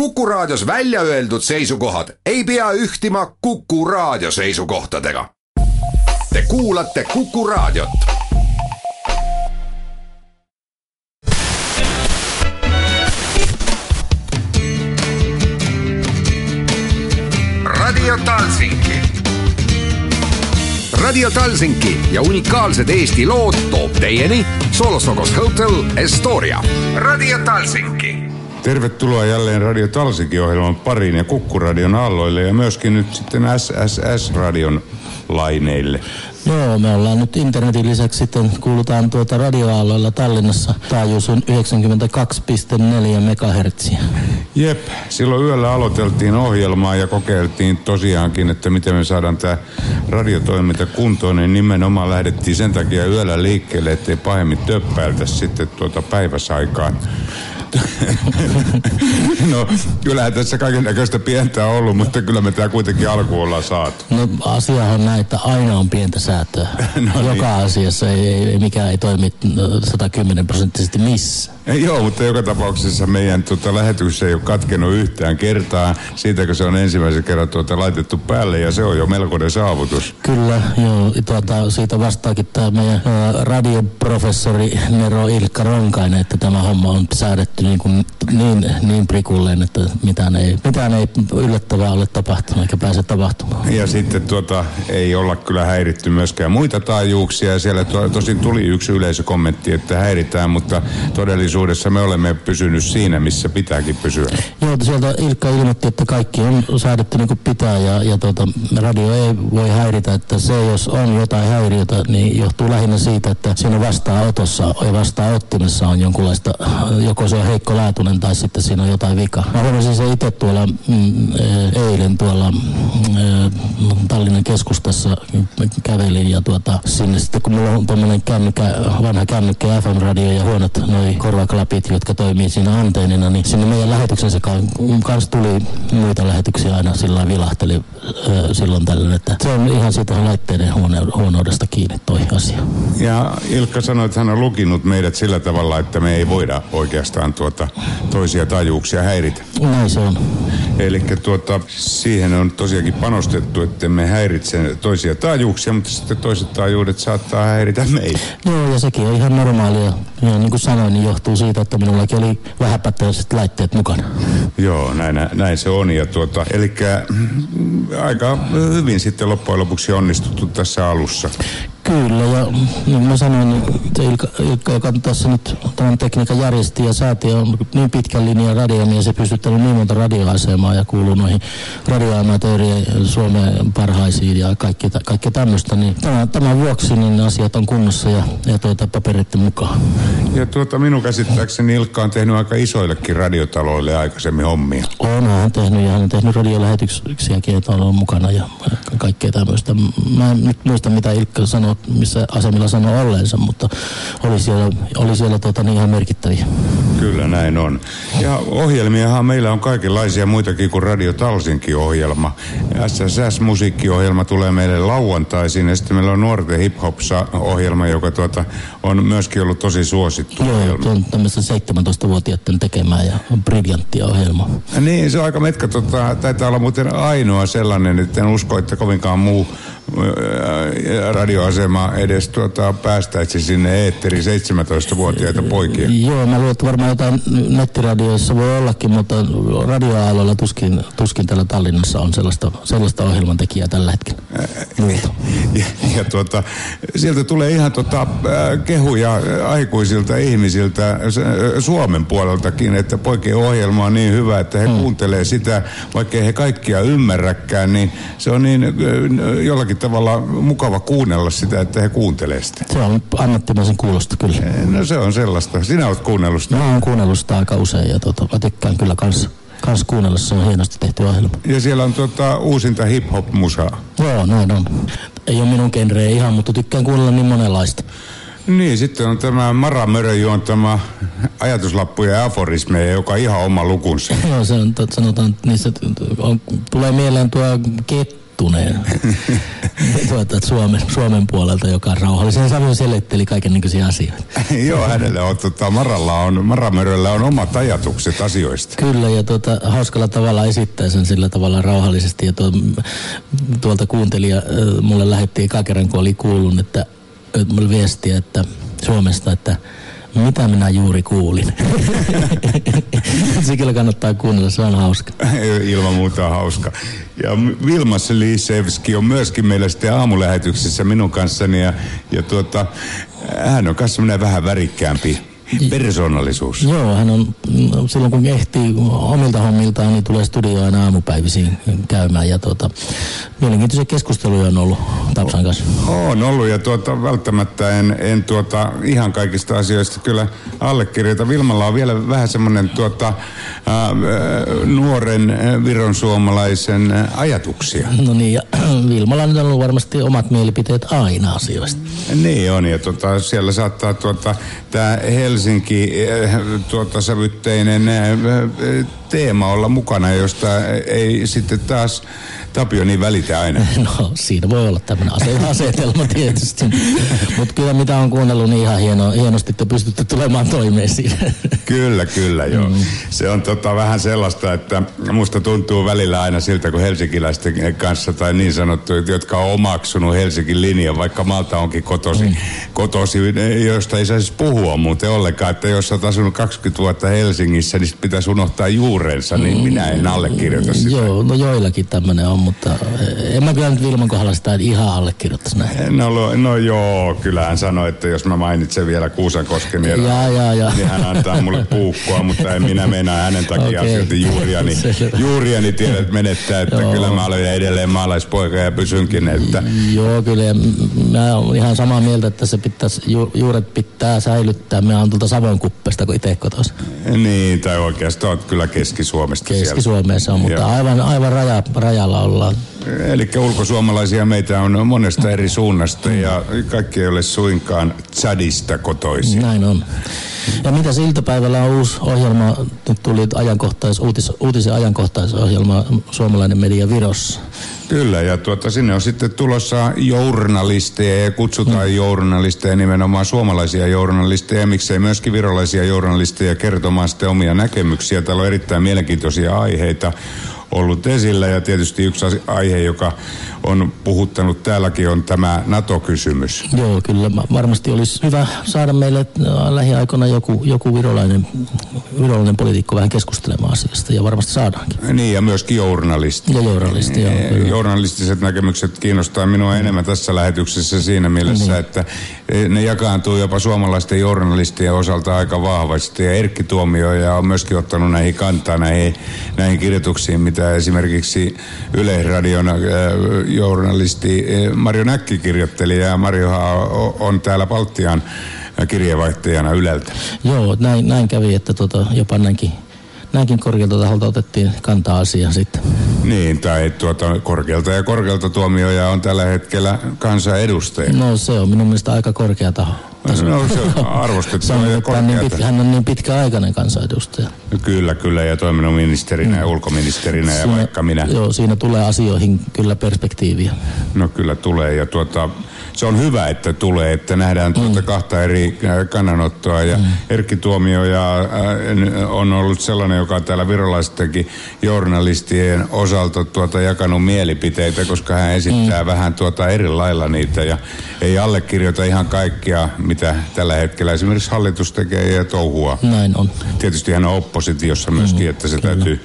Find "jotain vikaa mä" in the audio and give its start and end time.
118.88-119.62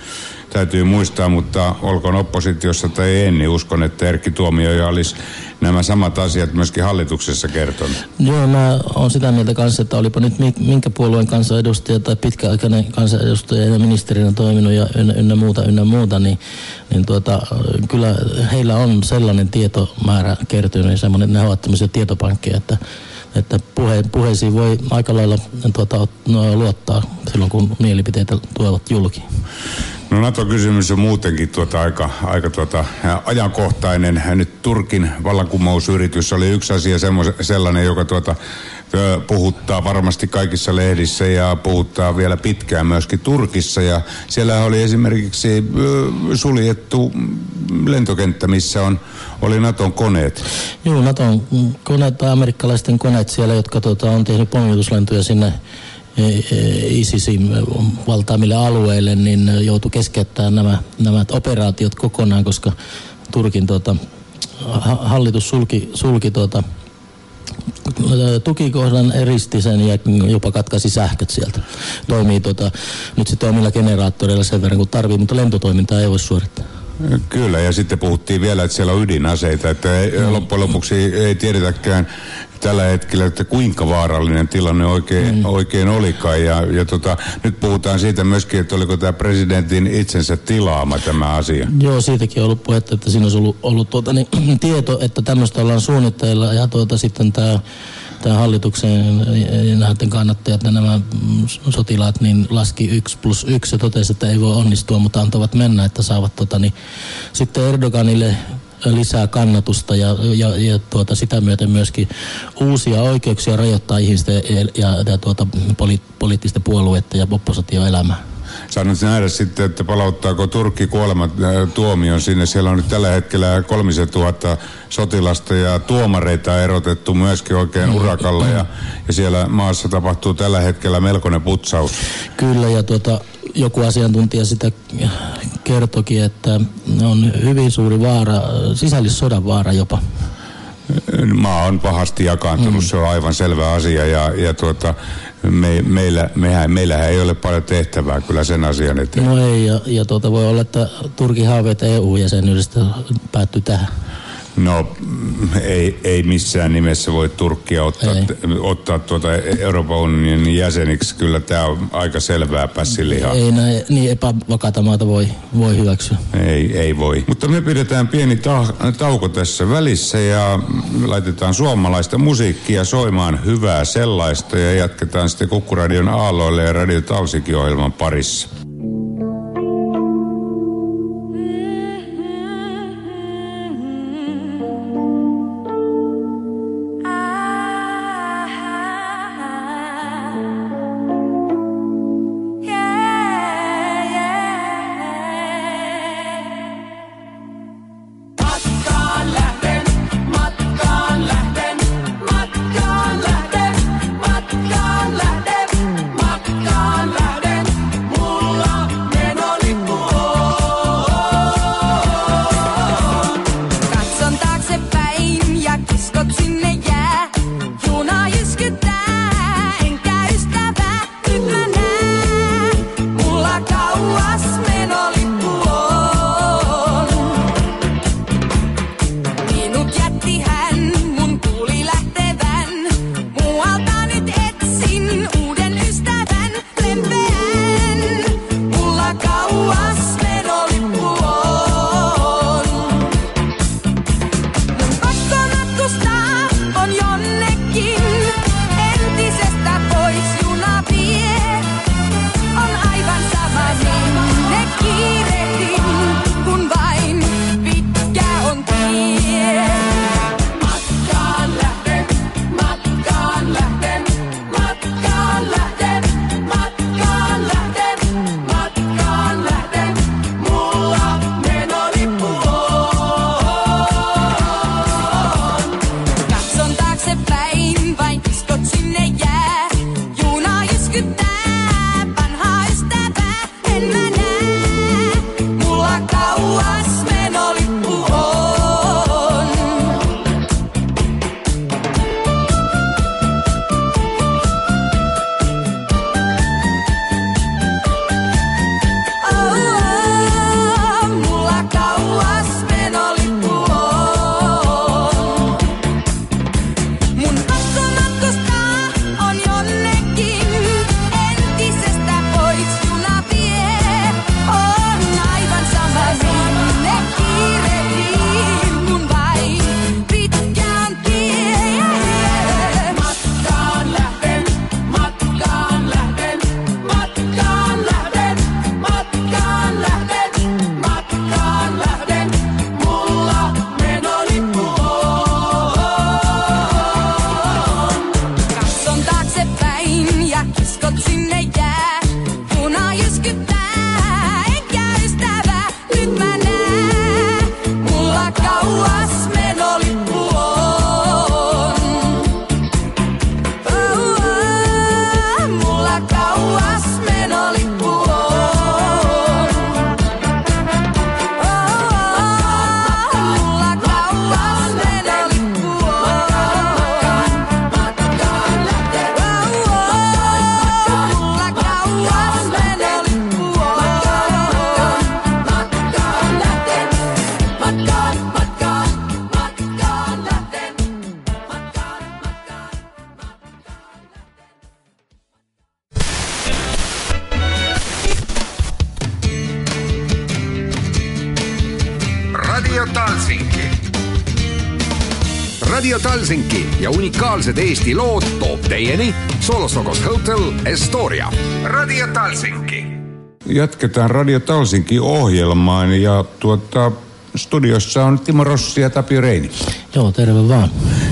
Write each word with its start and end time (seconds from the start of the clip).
täytyy 0.54 0.84
muistaa, 0.84 1.30
mutta 1.30 1.76
olkoon 1.82 2.16
oppositiossa 2.16 2.90
tai 2.90 3.10
ei, 3.10 3.32
niin 3.32 3.50
uskon, 3.50 3.84
että 3.84 4.10
Erkki 4.10 4.32
Tuomioja 4.32 4.88
olisi 4.88 5.16
nämä 5.62 5.84
samat 5.84 6.18
asiat 6.18 6.54
myöskin 6.54 6.84
hallituksessa 6.84 7.48
kertonut. 7.48 7.98
Joo, 8.20 8.48
mä 8.48 8.80
oon 8.96 9.12
sitä 9.12 9.32
mieltä 9.32 9.54
kanssa, 9.54 9.82
että 9.82 9.98
olipa 9.98 10.20
nyt 10.20 10.34
minkä 10.60 10.90
puolueen 10.90 11.28
kansanedustaja 11.28 12.00
tai 12.00 12.16
pitkäaikainen 12.16 12.92
kansanedustaja 12.92 13.66
ja 13.66 13.80
ministerinä 13.80 14.32
toiminut 14.32 14.74
ja 14.74 14.88
ynnä, 14.96 15.14
ynnä 15.14 15.36
muuta, 15.36 15.64
ynnä 15.64 15.84
muuta, 15.84 16.20
niin, 16.20 16.40
niin 16.90 17.06
tuota, 17.06 17.42
kyllä 17.90 18.16
heillä 18.52 18.76
on 18.76 19.04
sellainen 19.04 19.50
tietomäärä 19.50 20.38
kertynyt 20.48 20.92
ja 20.92 20.98
semmoinen, 20.98 21.34
ne 21.34 21.42
ovat 21.42 21.62
tämmöisiä 21.62 21.88
tietopankkeja, 21.88 22.58
että 22.58 22.78
että 23.36 23.60
puhe, 23.76 24.04
puheisiin 24.12 24.54
voi 24.54 24.78
aika 24.90 25.16
lailla 25.16 25.38
tuota, 25.74 26.08
no, 26.28 26.56
luottaa 26.56 27.04
silloin, 27.32 27.52
kun 27.52 27.76
mielipiteitä 27.80 28.38
tuovat 28.54 28.92
julki. 28.92 29.24
No 30.10 30.22
NATO-kysymys 30.22 30.92
on 30.92 31.00
muutenkin 31.00 31.50
tuota 31.50 31.82
aika, 31.82 32.10
aika 32.24 32.50
tuota, 32.50 32.86
ajankohtainen. 33.26 34.24
Nyt 34.36 34.62
Turkin 34.62 35.10
vallankumousyritys 35.24 36.34
oli 36.34 36.50
yksi 36.50 36.74
asia 36.74 36.98
sellainen, 37.42 37.86
joka 37.86 38.06
tuota, 38.06 38.36
puhuttaa 39.28 39.84
varmasti 39.84 40.28
kaikissa 40.28 40.76
lehdissä 40.76 41.26
ja 41.26 41.56
puhuttaa 41.56 42.18
vielä 42.18 42.38
pitkään 42.38 42.88
myöskin 42.88 43.20
Turkissa. 43.20 43.82
Ja 43.82 44.02
siellä 44.28 44.64
oli 44.64 44.84
esimerkiksi 44.84 45.64
suljettu 46.34 47.12
lentokenttä, 47.86 48.48
missä 48.48 48.84
on, 48.84 49.00
oli 49.42 49.60
Naton 49.60 49.94
koneet. 49.94 50.44
Joo, 50.86 51.02
Naton 51.02 51.42
koneet 51.84 52.18
tai 52.18 52.30
amerikkalaisten 52.30 53.00
koneet 53.00 53.30
siellä, 53.30 53.54
jotka 53.54 53.82
tota, 53.82 54.12
on 54.12 54.24
tehnyt 54.24 54.50
pommituslentoja 54.50 55.24
sinne 55.24 55.54
e, 56.18 56.24
e, 56.24 56.88
ISISin 56.88 57.50
valtaamille 58.08 58.56
alueille, 58.56 59.16
niin 59.16 59.66
joutui 59.66 59.92
keskeyttämään 59.92 60.56
nämä, 60.56 60.78
nämä 61.00 61.26
operaatiot 61.32 61.96
kokonaan, 61.96 62.44
koska 62.44 62.72
Turkin 63.32 63.68
tota, 63.68 63.96
hallitus 65.00 65.50
sulki, 65.50 65.90
sulki 65.94 66.32
tuota, 66.32 66.64
tukikohdan 68.44 69.12
eristi 69.12 69.62
sen 69.62 69.88
ja 69.88 69.98
jopa 70.28 70.52
katkaisi 70.52 70.90
sähköt 70.90 71.30
sieltä. 71.30 71.60
Toimii 72.08 72.40
tota, 72.40 72.72
nyt 73.18 73.28
sitten 73.28 73.50
omilla 73.50 73.72
generaattoreilla 73.72 74.44
sen 74.44 74.62
verran 74.62 74.78
kuin 74.78 74.90
tarvii, 74.90 75.18
mutta 75.18 75.36
lentotoimintaa 75.36 76.00
ei 76.00 76.10
voi 76.10 76.20
suorittaa. 76.20 76.66
Kyllä, 77.30 77.60
ja 77.60 77.72
sitten 77.72 78.00
puhuttiin 78.00 78.42
vielä, 78.42 78.64
että 78.64 78.76
siellä 78.76 78.94
on 78.94 79.04
ydinaseita, 79.04 79.70
että 79.70 80.00
ei, 80.00 80.12
mm. 80.12 80.34
loppujen 80.34 80.62
lopuksi 80.62 80.96
ei 80.96 81.36
tiedetäkään 81.36 82.08
tällä 82.62 82.84
hetkellä, 82.84 83.26
että 83.26 83.44
kuinka 83.44 83.90
vaarallinen 83.90 84.48
tilanne 84.48 84.86
oikein, 84.86 85.36
mm. 85.36 85.46
oikein 85.46 85.88
olikaan. 85.88 86.44
Ja, 86.44 86.62
ja 86.62 86.86
tota, 86.86 87.18
nyt 87.44 87.60
puhutaan 87.60 88.00
siitä 88.00 88.24
myöskin, 88.24 88.60
että 88.60 88.76
oliko 88.76 88.98
tämä 88.98 89.14
presidentin 89.14 89.88
itsensä 89.88 90.38
tilaama 90.38 91.00
tämä 91.00 91.34
asia. 91.34 91.68
Joo, 91.80 92.02
siitäkin 92.02 92.44
on 92.44 92.46
ollut 92.46 92.64
puhetta, 92.64 92.96
että 92.96 93.10
siinä 93.10 93.26
olisi 93.26 93.38
ollut, 93.38 93.58
ollut 93.64 93.90
tuota, 93.90 94.14
niin, 94.14 94.28
tieto, 94.60 95.00
että 95.02 95.22
tämmöistä 95.22 95.62
ollaan 95.62 95.82
suunnitteilla 95.82 96.54
ja 96.54 96.68
tuota, 96.68 96.98
sitten 96.98 97.32
tämä 97.32 97.60
tämä 98.22 98.36
hallituksen 98.36 99.20
ja 99.70 99.76
näiden 99.76 100.10
kannattajat 100.10 100.64
ja 100.64 100.72
nämä 100.72 101.00
sotilaat 101.70 102.22
niin 102.22 102.48
laski 102.50 102.88
yksi 102.88 103.18
plus 103.18 103.46
yksi 103.50 103.76
ja 103.76 103.80
totesi, 103.80 104.12
että 104.12 104.30
ei 104.30 104.40
voi 104.40 104.56
onnistua, 104.56 105.00
mutta 105.00 105.22
antavat 105.22 105.56
mennä, 105.56 105.86
että 105.86 106.02
saavat 106.02 106.36
tota, 106.36 106.60
niin, 106.60 106.74
sitten 107.34 107.64
Erdoganille 107.64 108.36
lisää 108.86 109.28
kannatusta 109.28 109.96
ja, 109.96 110.16
ja, 110.36 110.58
ja 110.58 110.80
tuota, 110.80 111.16
sitä 111.16 111.42
myöten 111.42 111.70
myöskin 111.70 112.10
uusia 112.62 113.02
oikeuksia 113.02 113.58
rajoittaa 113.58 113.98
ihmisten 113.98 114.36
ja, 114.36 114.42
ja, 114.78 115.04
ja 115.06 115.18
tuota, 115.18 115.48
poli, 115.78 116.02
poliittisten 116.20 116.64
puolueiden 116.64 117.20
ja 117.20 117.28
oppositioelämää. 117.32 118.32
Saanut 118.70 119.02
nähdä 119.02 119.30
sitten, 119.30 119.66
että 119.66 119.84
palauttaako 119.84 120.48
Turkki 120.48 120.88
kuolemat 120.88 121.32
tuomion 121.74 122.22
sinne. 122.22 122.46
Siellä 122.46 122.70
on 122.70 122.78
nyt 122.78 122.88
tällä 122.88 123.10
hetkellä 123.10 123.64
kolmisen 123.68 124.10
tuhatta 124.10 124.58
sotilasta 124.90 125.56
ja 125.56 125.80
tuomareita 125.80 126.64
erotettu 126.64 127.14
myöskin 127.14 127.56
oikein 127.56 127.90
mm. 127.90 127.96
urakalla 127.96 128.48
ja, 128.48 128.66
ja 129.08 129.14
siellä 129.14 129.46
maassa 129.48 129.90
tapahtuu 129.90 130.34
tällä 130.34 130.60
hetkellä 130.60 131.00
melkoinen 131.00 131.42
putsaus. 131.42 131.92
Kyllä 132.38 132.70
ja 132.70 132.84
tuota, 132.84 133.22
joku 133.56 133.82
asiantuntija 133.82 134.46
sitä 134.46 134.72
kertokin, 135.64 136.24
että 136.24 136.60
on 137.04 137.32
hyvin 137.44 137.72
suuri 137.72 138.00
vaara, 138.00 138.42
sisällissodan 138.76 139.46
vaara 139.46 139.72
jopa. 139.72 140.00
Maa 141.34 141.66
on 141.66 141.80
pahasti 141.80 142.26
jakaantunut, 142.26 142.84
mm. 142.84 142.88
se 142.88 142.98
on 142.98 143.10
aivan 143.10 143.34
selvä 143.34 143.72
asia 143.72 144.06
ja, 144.06 144.30
ja 144.36 144.54
tuota, 144.54 144.94
me, 145.44 145.82
meillä, 145.82 146.30
mehän, 146.36 146.72
meillähän 146.72 147.10
ei 147.10 147.22
ole 147.22 147.34
paljon 147.34 147.64
tehtävää 147.64 148.22
kyllä 148.22 148.44
sen 148.44 148.64
asian 148.64 149.00
eteen. 149.00 149.26
No 149.26 149.48
ei, 149.48 149.66
ja, 149.66 149.80
ja 149.86 150.06
tuota 150.06 150.32
voi 150.32 150.48
olla, 150.48 150.62
että 150.62 150.90
Turkin 151.16 151.48
haaveet 151.48 151.84
EU-jäsenyydestä 151.84 152.80
päättyy 153.32 153.62
tähän. 153.62 153.88
No 154.64 154.96
ei, 155.62 156.00
ei 156.04 156.24
missään 156.24 156.74
nimessä 156.74 157.14
voi 157.14 157.30
Turkkia 157.30 157.84
ottaa, 157.84 158.14
ottaa 158.60 159.00
tuota 159.00 159.34
Euroopan 159.60 159.98
unionin 159.98 160.56
jäseniksi. 160.56 161.16
Kyllä 161.16 161.40
tämä 161.40 161.66
on 161.66 161.90
aika 161.92 162.20
selvää 162.20 162.68
pässilihaa. 162.68 163.34
Ei 163.34 163.52
näin, 163.52 163.84
niin 163.90 164.12
epävakaata 164.12 164.82
maata 164.82 165.08
voi, 165.08 165.28
voi 165.58 165.78
hyväksyä. 165.78 166.18
Ei, 166.46 166.78
ei 166.80 166.98
voi. 166.98 167.24
Mutta 167.28 167.48
me 167.48 167.62
pidetään 167.62 168.08
pieni 168.08 168.36
ta- 168.36 168.74
tauko 168.98 169.30
tässä 169.30 169.70
välissä 169.70 170.20
ja 170.20 170.60
laitetaan 171.06 171.54
suomalaista 171.54 172.18
musiikkia 172.18 172.84
soimaan 172.84 173.46
hyvää 173.46 173.86
sellaista 173.86 174.58
ja 174.60 174.74
jatketaan 174.74 175.30
sitten 175.30 175.50
Kukkuradion 175.50 176.10
aalloille 176.10 176.64
ja 176.64 176.74
Radio 176.74 177.02
Tausikin 177.02 177.56
ohjelman 177.58 177.92
parissa. 177.92 178.61
Ja 396.82 396.90
unikaalsed 396.90 397.58
Eesti 397.58 397.96
lood 397.96 398.24
toob 398.40 398.62
teieni 398.62 399.16
Solostokos 399.40 400.06
Hotel 400.06 400.40
Estoria. 400.66 401.32
Radio 401.64 402.08
Talsinki. 402.08 402.86
Jatketaan 403.46 404.12
Radio 404.12 404.40
Talsinki 404.40 405.00
ohjelmaan 405.00 406.02
ja 406.02 406.26
tuota, 406.40 406.92
studiossa 407.36 408.06
on 408.06 408.20
Timo 408.20 408.44
Rossi 408.44 408.82
ja 408.82 408.90
Tapio 408.90 409.22
Reini. 409.22 409.50
Joo, 409.96 410.12
terve 410.12 410.48
vaan. 410.48 410.70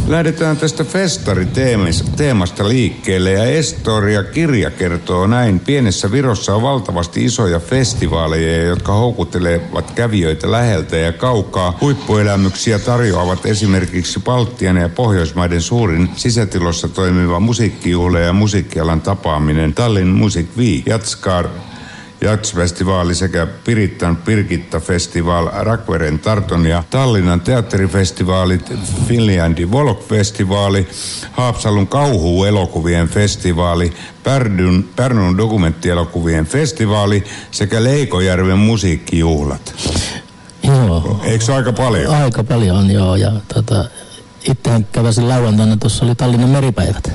Lähdetään 0.10 0.58
tästä 0.58 0.84
festariteemasta 0.84 2.70
liikkeelle 2.70 3.32
ja 3.32 3.44
Estoria 3.44 4.24
kirja 4.24 4.72
kertoo 4.72 5.28
näin. 5.28 5.60
Pienessä 5.60 6.12
Virossa 6.12 6.56
on 6.56 6.62
valtavasti 6.62 7.25
isoja 7.25 7.60
festivaaleja, 7.60 8.63
jotka 8.63 8.94
houkuttelevat 8.94 9.92
kävijöitä 9.92 10.51
läheltä 10.51 10.98
ja 10.98 11.12
kaukaa. 11.12 11.78
Huippuelämyksiä 11.82 12.80
tarjoavat 12.80 13.46
esimerkiksi 13.46 14.20
Baltian 14.20 14.78
ja 14.78 14.89
Pohjoismaiden 14.89 15.62
suurin 15.62 16.10
sisätilossa 16.16 16.88
toimiva 16.88 17.39
musiikkijuhla 17.39 18.20
ja 18.20 18.34
musiikkialan 18.34 19.01
tapaaminen 19.01 19.74
Tallinn 19.74 20.16
Music 20.16 20.48
Week. 20.58 20.88
Jatskar 20.88 21.48
Jatsfestivaali 22.22 23.16
sekä 23.16 23.48
Pirittan 23.66 24.18
Pirkitta-festival, 24.18 25.50
Rakveren 25.64 26.20
Tarton 26.20 26.66
ja 26.66 26.84
Tallinnan 26.90 27.42
teatterifestivaalit, 27.42 28.74
Finlandi 29.08 29.72
Volk-festivaali, 29.72 30.88
Haapsalun 31.32 31.88
kauhuelokuvien 31.88 33.08
festivaali, 33.08 33.94
Pärnun, 34.24 34.90
Pärnun 34.96 35.38
dokumenttielokuvien 35.38 36.46
festivaali 36.46 37.24
sekä 37.52 37.84
Leikojärven 37.84 38.58
musiikkijuhlat. 38.58 39.76
Joo. 40.64 41.22
Eikö 41.24 41.46
se 41.46 41.54
aika 41.54 41.74
paljon? 41.74 42.16
Aika 42.16 42.44
paljon, 42.44 42.92
joo. 42.92 43.16
Ja 43.16 43.32
tota, 43.54 43.86
itsehän 44.50 44.88
käväsin 44.91 45.29
lauantaina, 45.29 45.77
tuossa 45.77 46.06
oli 46.06 46.15
Tallinnan 46.15 46.50
meripäivät. 46.50 47.12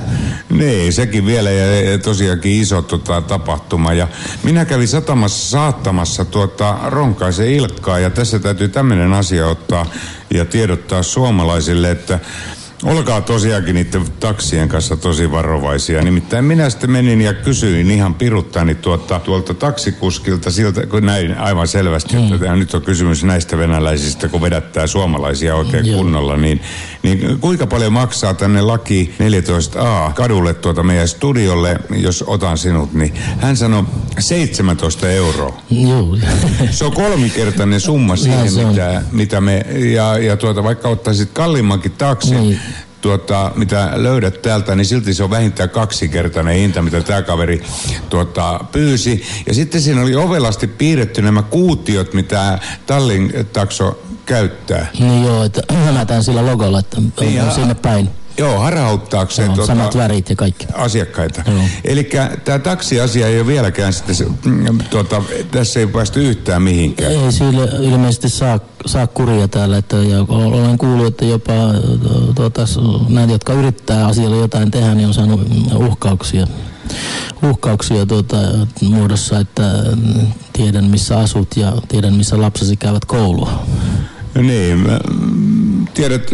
Niin, 0.49 0.93
sekin 0.93 1.25
vielä 1.25 1.51
ja 1.51 1.97
tosiaankin 1.97 2.61
iso 2.61 2.81
tota, 2.81 3.21
tapahtuma. 3.21 3.93
Ja 3.93 4.07
minä 4.43 4.65
kävin 4.65 4.87
satamassa 4.87 5.49
saattamassa 5.49 6.25
tuota 6.25 6.77
Ronkaisen 6.85 7.47
Ilkkaa 7.51 7.99
ja 7.99 8.09
tässä 8.09 8.39
täytyy 8.39 8.67
tämmöinen 8.67 9.13
asia 9.13 9.47
ottaa 9.47 9.85
ja 10.33 10.45
tiedottaa 10.45 11.03
suomalaisille, 11.03 11.91
että 11.91 12.19
Olkaa 12.83 13.21
tosiaankin 13.21 13.75
niiden 13.75 14.05
taksien 14.19 14.69
kanssa 14.69 14.97
tosi 14.97 15.31
varovaisia. 15.31 16.01
Nimittäin 16.01 16.45
minä 16.45 16.69
sitten 16.69 16.91
menin 16.91 17.21
ja 17.21 17.33
kysyin 17.33 17.91
ihan 17.91 18.13
piruttani 18.13 18.75
tuolta, 18.75 19.19
tuolta 19.19 19.53
taksikuskilta 19.53 20.51
siltä, 20.51 20.85
kun 20.85 21.05
näin 21.05 21.37
aivan 21.37 21.67
selvästi, 21.67 22.15
mm. 22.15 22.33
että 22.33 22.55
nyt 22.55 22.73
on 22.73 22.81
kysymys 22.81 23.23
näistä 23.23 23.57
venäläisistä, 23.57 24.27
kun 24.27 24.41
vedättää 24.41 24.87
suomalaisia 24.87 25.55
oikein 25.55 25.85
Joo. 25.85 25.97
kunnolla, 25.97 26.37
niin, 26.37 26.61
niin 27.03 27.39
kuinka 27.39 27.67
paljon 27.67 27.93
maksaa 27.93 28.33
tänne 28.33 28.61
laki 28.61 29.15
14a 29.19 30.13
kadulle 30.13 30.53
tuota 30.53 30.83
meidän 30.83 31.07
studiolle, 31.07 31.79
jos 31.95 32.23
otan 32.27 32.57
sinut, 32.57 32.93
niin 32.93 33.13
hän 33.39 33.57
sanoi 33.57 33.83
17 34.19 35.09
euroa. 35.09 35.61
Joo. 35.69 36.17
Se 36.71 36.85
on 36.85 36.91
kolmikertainen 36.91 37.79
summa 37.79 38.15
siihen, 38.15 38.53
mitä, 38.67 39.01
mitä 39.11 39.41
me, 39.41 39.65
ja, 39.93 40.17
ja 40.17 40.37
tuota, 40.37 40.63
vaikka 40.63 40.89
ottaisit 40.89 41.29
kalliimmankin 41.33 41.91
taksin, 41.91 42.37
niin 42.37 42.59
tuota, 43.05 43.51
mitä 43.55 43.91
löydät 43.95 44.41
täältä, 44.41 44.75
niin 44.75 44.85
silti 44.85 45.13
se 45.13 45.23
on 45.23 45.29
vähintään 45.29 45.69
kaksikertainen 45.69 46.55
hinta, 46.55 46.81
mitä 46.81 47.01
tämä 47.01 47.21
kaveri 47.21 47.63
tuota, 48.09 48.59
pyysi. 48.71 49.23
Ja 49.47 49.53
sitten 49.53 49.81
siinä 49.81 50.01
oli 50.01 50.15
ovelasti 50.15 50.67
piirretty 50.67 51.21
nämä 51.21 51.41
kuutiot, 51.41 52.13
mitä 52.13 52.59
Tallin 52.87 53.33
takso 53.53 54.01
käyttää. 54.25 54.87
Niin 54.99 55.23
joo, 55.23 55.43
että 55.43 55.61
hämätään 55.85 56.23
sillä 56.23 56.45
logolla, 56.45 56.79
että 56.79 56.97
niin, 57.21 57.41
on 57.41 57.51
sinne 57.51 57.73
päin. 57.75 58.09
Joo, 58.37 58.59
harhauttaakseen 58.59 59.45
Joo, 59.45 59.55
tuota, 59.55 59.67
samat 59.67 59.97
värit 59.97 60.29
ja 60.29 60.35
kaikki. 60.35 60.67
asiakkaita. 60.73 61.43
Eli 61.83 62.09
tämä 62.45 62.59
taksiasia 62.59 63.27
ei 63.27 63.39
ole 63.39 63.47
vieläkään 63.47 63.93
sitten, 63.93 64.15
mm, 64.45 64.77
tuota, 64.89 65.23
tässä 65.51 65.79
ei 65.79 65.87
päästy 65.87 66.29
yhtään 66.29 66.61
mihinkään. 66.61 67.11
Ei 67.11 67.31
sille 67.31 67.69
ilmeisesti 67.81 68.29
saa, 68.29 68.59
saa 68.85 69.07
kuria 69.07 69.47
täällä. 69.47 69.77
Että, 69.77 69.95
ja 69.95 70.25
olen 70.27 70.77
kuullut, 70.77 71.07
että 71.07 71.25
jopa 71.25 71.53
tuota, 72.35 72.61
näitä, 73.09 73.33
jotka 73.33 73.53
yrittää 73.53 74.07
asialle 74.07 74.37
jotain 74.37 74.71
tehdä, 74.71 74.95
niin 74.95 75.07
on 75.07 75.13
saanut 75.13 75.41
uhkauksia 75.75 76.47
uhkauksia 77.43 78.05
tuota, 78.05 78.37
muodossa, 78.81 79.39
että 79.39 79.63
tiedän 80.53 80.85
missä 80.85 81.19
asut 81.19 81.57
ja 81.57 81.73
tiedän 81.87 82.13
missä 82.13 82.41
lapsesi 82.41 82.75
käyvät 82.75 83.05
koulua. 83.05 83.65
Niin, 84.35 84.87
tiedät, 85.95 86.31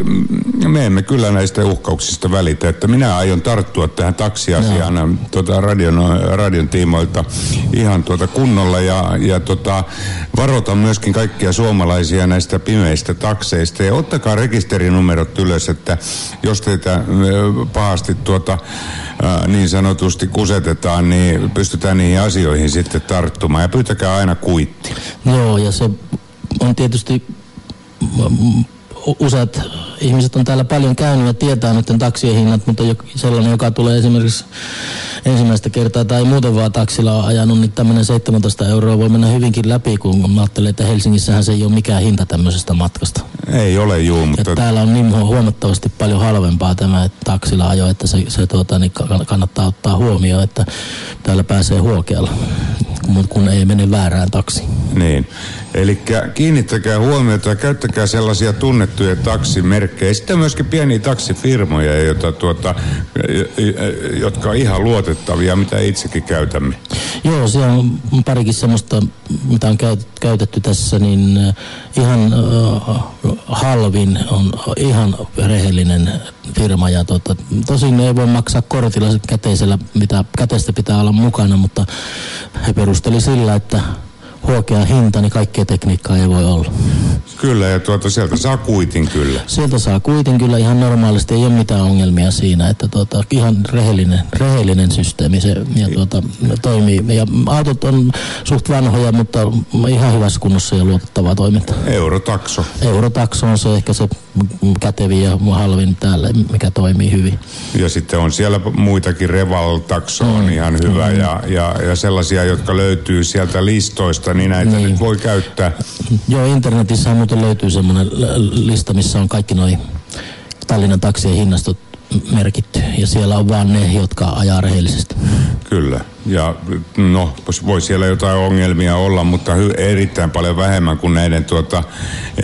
me 0.67 0.85
emme 0.85 1.01
kyllä 1.01 1.31
näistä 1.31 1.65
uhkauksista 1.65 2.31
välitä, 2.31 2.69
että 2.69 2.87
minä 2.87 3.17
aion 3.17 3.41
tarttua 3.41 3.87
tähän 3.87 4.15
taksiasiaan 4.15 4.95
no. 4.95 5.09
tuota, 5.31 5.61
radion, 5.61 6.19
radion 6.23 6.69
tiimoilta 6.69 7.25
ihan 7.73 8.03
tuota 8.03 8.27
kunnolla 8.27 8.79
ja, 8.79 9.17
ja 9.19 9.39
tota, 9.39 9.83
varoitan 10.37 10.77
myöskin 10.77 11.13
kaikkia 11.13 11.53
suomalaisia 11.53 12.27
näistä 12.27 12.59
pimeistä 12.59 13.13
takseista 13.13 13.83
ja 13.83 13.93
ottakaa 13.93 14.35
rekisterinumerot 14.35 15.39
ylös, 15.39 15.69
että 15.69 15.97
jos 16.43 16.61
teitä 16.61 17.03
pahasti 17.73 18.15
tuota, 18.15 18.57
niin 19.47 19.69
sanotusti 19.69 20.27
kusetetaan, 20.27 21.09
niin 21.09 21.51
pystytään 21.51 21.97
niihin 21.97 22.19
asioihin 22.19 22.69
sitten 22.69 23.01
tarttumaan 23.01 23.61
ja 23.61 23.69
pyytäkää 23.69 24.15
aina 24.15 24.35
kuitti. 24.35 24.93
Joo, 25.25 25.57
ja 25.57 25.71
se 25.71 25.89
on 26.59 26.75
tietysti 26.75 27.23
useat 29.19 29.61
ihmiset 30.01 30.35
on 30.35 30.45
täällä 30.45 30.63
paljon 30.63 30.95
käynyt 30.95 31.27
ja 31.27 31.33
tietää 31.33 31.73
nyt 31.73 31.91
taksien 31.99 32.35
hinnat, 32.35 32.67
mutta 32.67 32.83
sellainen, 33.15 33.51
joka 33.51 33.71
tulee 33.71 33.97
esimerkiksi 33.97 34.45
ensimmäistä 35.25 35.69
kertaa 35.69 36.05
tai 36.05 36.23
muuten 36.23 36.55
vaan 36.55 36.71
taksilla 36.71 37.13
on 37.13 37.25
ajanut, 37.25 37.59
niin 37.59 37.71
tämmöinen 37.71 38.05
17 38.05 38.67
euroa 38.67 38.97
voi 38.97 39.09
mennä 39.09 39.27
hyvinkin 39.27 39.69
läpi, 39.69 39.97
kun 39.97 40.31
mä 40.31 40.41
ajattelen, 40.41 40.69
että 40.69 40.85
Helsingissähän 40.85 41.43
se 41.43 41.51
ei 41.51 41.63
ole 41.63 41.73
mikään 41.73 42.03
hinta 42.03 42.25
tämmöisestä 42.25 42.73
matkasta. 42.73 43.21
Ei 43.53 43.77
ole 43.77 44.01
juu, 44.01 44.25
mutta... 44.25 44.51
Ja 44.51 44.55
täällä 44.55 44.81
on 44.81 44.93
niin 44.93 45.15
huomattavasti 45.15 45.89
paljon 45.89 46.19
halvempaa 46.19 46.75
tämä 46.75 47.09
taksilla 47.23 47.69
ajo, 47.69 47.87
että 47.87 48.07
se, 48.07 48.23
se 48.27 48.47
tuota, 48.47 48.79
niin 48.79 48.91
kannattaa 49.25 49.67
ottaa 49.67 49.97
huomioon, 49.97 50.43
että 50.43 50.65
täällä 51.23 51.43
pääsee 51.43 51.79
huokealla, 51.79 52.31
kun 53.29 53.47
ei 53.47 53.65
mene 53.65 53.91
väärään 53.91 54.31
taksiin. 54.31 54.69
Niin. 54.93 55.27
Eli 55.73 56.01
kiinnittäkää 56.33 56.99
huomiota 56.99 57.49
ja 57.49 57.55
käyttäkää 57.55 58.07
sellaisia 58.07 58.53
tunnettuja 58.53 59.15
taksimerkkejä. 59.15 60.13
Sitten 60.13 60.39
myöskin 60.39 60.65
pieniä 60.65 60.99
taksifirmoja, 60.99 62.03
joita 62.03 62.31
tuota, 62.31 62.75
jotka 64.19 64.49
on 64.49 64.55
ihan 64.55 64.83
luotettavia, 64.83 65.55
mitä 65.55 65.79
itsekin 65.79 66.23
käytämme. 66.23 66.75
Joo, 67.23 67.47
se 67.47 67.59
on 67.59 67.99
parikin 68.25 68.53
semmoista, 68.53 69.01
mitä 69.47 69.67
on 69.67 69.77
käytetty 70.19 70.61
tässä, 70.61 70.99
niin 70.99 71.37
äh, 71.37 71.55
ihan 71.97 72.33
uh, 72.33 73.37
halvin 73.45 74.19
on 74.29 74.51
ihan 74.77 75.15
rehellinen 75.37 76.11
firma. 76.55 76.89
Ja 76.89 77.03
tota, 77.03 77.35
tosin 77.65 77.99
ei 77.99 78.15
voi 78.15 78.27
maksaa 78.27 78.61
kortilla 78.61 79.07
käteisellä, 79.27 79.77
mitä 79.93 80.25
käteistä 80.37 80.73
pitää 80.73 81.01
olla 81.01 81.11
mukana, 81.11 81.57
mutta 81.57 81.85
he 82.67 82.73
perusteli 82.73 83.21
sillä, 83.21 83.55
että 83.55 83.81
huokea 84.47 84.85
hinta, 84.85 85.21
niin 85.21 85.31
kaikkea 85.31 85.65
tekniikkaa 85.65 86.17
ei 86.17 86.29
voi 86.29 86.45
olla. 86.45 86.71
Kyllä, 87.37 87.67
ja 87.67 87.79
tuota, 87.79 88.09
sieltä 88.09 88.37
saa 88.37 88.57
kuitin 88.57 89.07
kyllä. 89.07 89.41
Sieltä 89.47 89.79
saa 89.79 89.99
kuitin 89.99 90.37
kyllä 90.37 90.57
ihan 90.57 90.79
normaalisti, 90.79 91.33
ei 91.33 91.45
ole 91.45 91.53
mitään 91.53 91.81
ongelmia 91.81 92.31
siinä, 92.31 92.69
että 92.69 92.87
tuota, 92.87 93.23
ihan 93.31 93.57
rehellinen, 93.69 94.19
rehellinen 94.33 94.91
systeemi 94.91 95.41
se 95.41 95.55
ja 95.75 95.89
tuota, 95.93 96.23
toimii. 96.61 97.03
Ja 97.07 97.27
autot 97.45 97.83
on 97.83 98.11
suht 98.43 98.69
vanhoja, 98.69 99.11
mutta 99.11 99.39
ihan 99.89 100.13
hyvässä 100.13 100.39
kunnossa 100.39 100.75
ja 100.75 100.85
luotettavaa 100.85 101.35
toimintaa. 101.35 101.75
Eurotakso. 101.85 102.65
Eurotakso 102.81 103.47
on 103.47 103.57
se 103.57 103.75
ehkä 103.75 103.93
se 103.93 104.09
kätevin 104.79 105.23
ja 105.23 105.37
halvin 105.51 105.95
täällä, 105.95 106.29
mikä 106.51 106.71
toimii 106.71 107.11
hyvin. 107.11 107.39
Ja 107.75 107.89
sitten 107.89 108.19
on 108.19 108.31
siellä 108.31 108.59
muitakin, 108.73 109.29
Reval-takso 109.29 110.35
on 110.35 110.43
mm. 110.45 110.49
ihan 110.49 110.77
hyvä 110.83 111.09
mm. 111.09 111.19
ja, 111.19 111.43
ja, 111.47 111.75
ja 111.87 111.95
sellaisia, 111.95 112.43
jotka 112.43 112.77
löytyy 112.77 113.23
sieltä 113.23 113.65
listoista, 113.65 114.33
niin 114.33 114.49
näitä 114.49 114.71
niin. 114.71 114.89
nyt 114.89 114.99
voi 114.99 115.17
käyttää. 115.17 115.71
Joo, 116.27 116.45
internetissä 116.45 117.13
muuten 117.13 117.41
löytyy 117.41 117.69
semmoinen 117.69 118.07
lista, 118.51 118.93
missä 118.93 119.19
on 119.19 119.29
kaikki 119.29 119.53
noin 119.53 119.77
Tallinnan 120.67 120.99
taksien 120.99 121.35
hinnastot 121.35 121.77
merkitty 122.31 122.79
ja 122.97 123.07
siellä 123.07 123.37
on 123.37 123.47
vaan 123.47 123.73
ne, 123.73 123.93
jotka 123.93 124.25
ajaa 124.25 124.61
rehellisesti. 124.61 125.15
Kyllä. 125.69 125.99
Ja 126.25 126.55
no, 126.97 127.33
voi 127.65 127.81
siellä 127.81 128.05
jotain 128.05 128.37
ongelmia 128.37 128.95
olla, 128.95 129.23
mutta 129.23 129.55
hy- 129.55 129.81
erittäin 129.81 130.31
paljon 130.31 130.57
vähemmän 130.57 130.97
kuin 130.97 131.13
näiden 131.13 131.45
tuota, 131.45 131.83